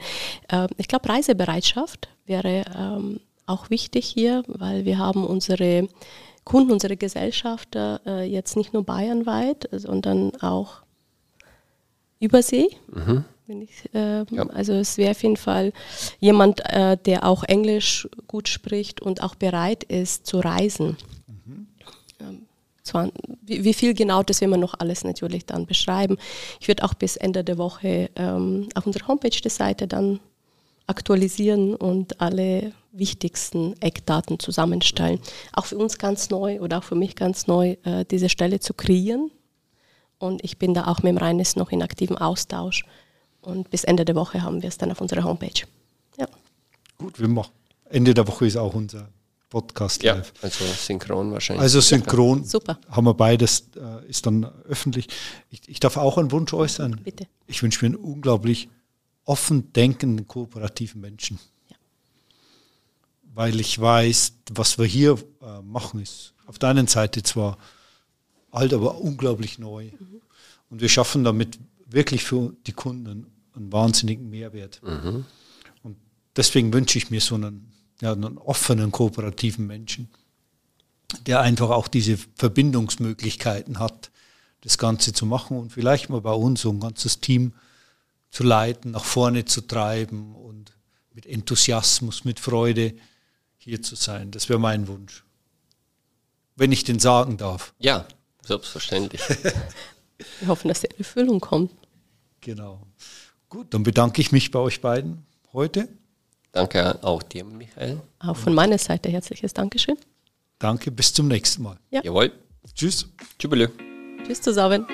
Ähm, 0.50 0.68
ich 0.76 0.88
glaube, 0.88 1.08
Reisebereitschaft 1.08 2.08
wäre 2.26 2.64
ähm, 2.76 3.20
auch 3.46 3.70
wichtig 3.70 4.06
hier, 4.06 4.42
weil 4.46 4.84
wir 4.84 4.98
haben 4.98 5.24
unsere 5.24 5.88
Kunden, 6.44 6.72
unsere 6.72 6.96
Gesellschafter 6.96 8.00
äh, 8.06 8.24
jetzt 8.24 8.56
nicht 8.56 8.72
nur 8.72 8.84
bayernweit, 8.84 9.68
sondern 9.72 10.34
auch 10.40 10.82
Übersee. 12.18 12.68
Mhm. 12.88 13.24
Ich, 13.48 13.92
äh, 13.94 14.24
ja. 14.30 14.46
Also 14.50 14.72
es 14.74 14.96
wäre 14.96 15.10
auf 15.10 15.22
jeden 15.22 15.36
Fall 15.36 15.72
jemand, 16.20 16.60
äh, 16.64 16.96
der 16.96 17.26
auch 17.26 17.42
Englisch 17.44 18.08
gut 18.28 18.48
spricht 18.48 19.02
und 19.02 19.22
auch 19.22 19.34
bereit 19.34 19.84
ist 19.84 20.26
zu 20.26 20.38
reisen. 20.38 20.96
Wie, 23.42 23.64
wie, 23.64 23.74
viel 23.74 23.94
genau, 23.94 24.22
das 24.22 24.40
werden 24.40 24.50
wir 24.50 24.58
noch 24.58 24.74
alles 24.78 25.04
natürlich 25.04 25.46
dann 25.46 25.66
beschreiben. 25.66 26.18
Ich 26.60 26.68
würde 26.68 26.84
auch 26.84 26.94
bis 26.94 27.16
Ende 27.16 27.44
der 27.44 27.58
Woche 27.58 28.10
ähm, 28.16 28.68
auf 28.74 28.86
unserer 28.86 29.08
Homepage 29.08 29.30
die 29.30 29.48
Seite 29.48 29.86
dann 29.86 30.20
aktualisieren 30.86 31.74
und 31.74 32.20
alle 32.20 32.72
wichtigsten 32.92 33.74
Eckdaten 33.80 34.38
zusammenstellen. 34.38 35.20
Auch 35.52 35.66
für 35.66 35.78
uns 35.78 35.98
ganz 35.98 36.30
neu 36.30 36.60
oder 36.60 36.78
auch 36.78 36.84
für 36.84 36.96
mich 36.96 37.16
ganz 37.16 37.46
neu, 37.46 37.76
äh, 37.84 38.04
diese 38.10 38.28
Stelle 38.28 38.60
zu 38.60 38.74
kreieren. 38.74 39.30
Und 40.18 40.44
ich 40.44 40.58
bin 40.58 40.74
da 40.74 40.86
auch 40.86 41.02
mit 41.02 41.10
dem 41.10 41.18
Reines 41.18 41.56
noch 41.56 41.70
in 41.70 41.82
aktivem 41.82 42.16
Austausch. 42.16 42.84
Und 43.40 43.70
bis 43.70 43.84
Ende 43.84 44.04
der 44.04 44.14
Woche 44.14 44.42
haben 44.42 44.62
wir 44.62 44.68
es 44.68 44.78
dann 44.78 44.90
auf 44.90 45.00
unserer 45.00 45.24
Homepage. 45.24 45.66
Ja. 46.16 46.26
Gut, 46.98 47.18
wir 47.18 47.28
machen. 47.28 47.52
Ende 47.88 48.14
der 48.14 48.26
Woche 48.28 48.46
ist 48.46 48.56
auch 48.56 48.74
unser 48.74 49.08
Podcast 49.52 50.02
ja, 50.02 50.14
live. 50.14 50.32
Also 50.40 50.64
synchron 50.64 51.30
wahrscheinlich. 51.30 51.62
Also 51.62 51.82
synchron. 51.82 52.42
Super. 52.44 52.78
Haben 52.88 53.04
wir 53.04 53.12
beides, 53.12 53.68
äh, 53.76 54.08
ist 54.08 54.24
dann 54.24 54.44
öffentlich. 54.64 55.08
Ich, 55.50 55.68
ich 55.68 55.78
darf 55.78 55.98
auch 55.98 56.16
einen 56.16 56.32
Wunsch 56.32 56.54
äußern. 56.54 57.02
Bitte. 57.04 57.26
Ich 57.46 57.62
wünsche 57.62 57.84
mir 57.84 57.94
einen 57.94 58.02
unglaublich 58.02 58.70
offen 59.26 59.70
denkenden, 59.74 60.26
kooperativen 60.26 61.02
Menschen. 61.02 61.38
Ja. 61.68 61.76
Weil 63.34 63.60
ich 63.60 63.78
weiß, 63.78 64.32
was 64.52 64.78
wir 64.78 64.86
hier 64.86 65.18
äh, 65.42 65.60
machen, 65.60 66.00
ist 66.00 66.32
auf 66.46 66.58
der 66.58 66.70
einen 66.70 66.86
Seite 66.86 67.22
zwar 67.22 67.58
alt, 68.50 68.72
aber 68.72 69.02
unglaublich 69.02 69.58
neu. 69.58 69.84
Mhm. 69.84 70.22
Und 70.70 70.80
wir 70.80 70.88
schaffen 70.88 71.24
damit 71.24 71.58
wirklich 71.84 72.24
für 72.24 72.54
die 72.66 72.72
Kunden 72.72 73.26
einen 73.54 73.70
wahnsinnigen 73.70 74.30
Mehrwert. 74.30 74.80
Mhm. 74.82 75.26
Und 75.82 75.98
deswegen 76.36 76.72
wünsche 76.72 76.96
ich 76.96 77.10
mir 77.10 77.20
so 77.20 77.34
einen, 77.34 77.70
ja, 78.02 78.12
einen 78.12 78.36
offenen, 78.36 78.90
kooperativen 78.90 79.66
Menschen, 79.66 80.08
der 81.26 81.40
einfach 81.40 81.70
auch 81.70 81.86
diese 81.86 82.18
Verbindungsmöglichkeiten 82.34 83.78
hat, 83.78 84.10
das 84.60 84.76
Ganze 84.76 85.12
zu 85.12 85.24
machen 85.24 85.56
und 85.56 85.72
vielleicht 85.72 86.10
mal 86.10 86.20
bei 86.20 86.32
uns 86.32 86.62
so 86.62 86.70
ein 86.70 86.80
ganzes 86.80 87.20
Team 87.20 87.54
zu 88.30 88.42
leiten, 88.42 88.90
nach 88.90 89.04
vorne 89.04 89.44
zu 89.44 89.60
treiben 89.60 90.34
und 90.34 90.72
mit 91.14 91.26
Enthusiasmus, 91.26 92.24
mit 92.24 92.40
Freude 92.40 92.94
hier 93.56 93.82
zu 93.82 93.94
sein. 93.94 94.32
Das 94.32 94.48
wäre 94.48 94.58
mein 94.58 94.88
Wunsch. 94.88 95.22
Wenn 96.56 96.72
ich 96.72 96.82
den 96.82 96.98
sagen 96.98 97.36
darf. 97.36 97.72
Ja, 97.78 98.06
selbstverständlich. 98.44 99.22
Wir 100.40 100.48
hoffen, 100.48 100.68
dass 100.68 100.80
die 100.80 100.90
Erfüllung 100.98 101.38
kommt. 101.40 101.72
Genau. 102.40 102.84
Gut, 103.48 103.72
dann 103.72 103.84
bedanke 103.84 104.20
ich 104.20 104.32
mich 104.32 104.50
bei 104.50 104.58
euch 104.58 104.80
beiden 104.80 105.24
heute. 105.52 105.88
Danke 106.52 107.02
auch 107.02 107.22
dir, 107.22 107.44
Michael. 107.44 108.00
Auch 108.18 108.36
von 108.36 108.54
meiner 108.54 108.78
Seite 108.78 109.08
herzliches 109.08 109.54
Dankeschön. 109.54 109.96
Danke, 110.58 110.90
bis 110.90 111.12
zum 111.12 111.28
nächsten 111.28 111.62
Mal. 111.62 111.78
Ja. 111.90 112.02
Jawohl. 112.04 112.30
Tschüss. 112.74 113.08
Tschüss. 113.38 113.70
Tschüss 114.24 114.40
zusammen. 114.40 114.86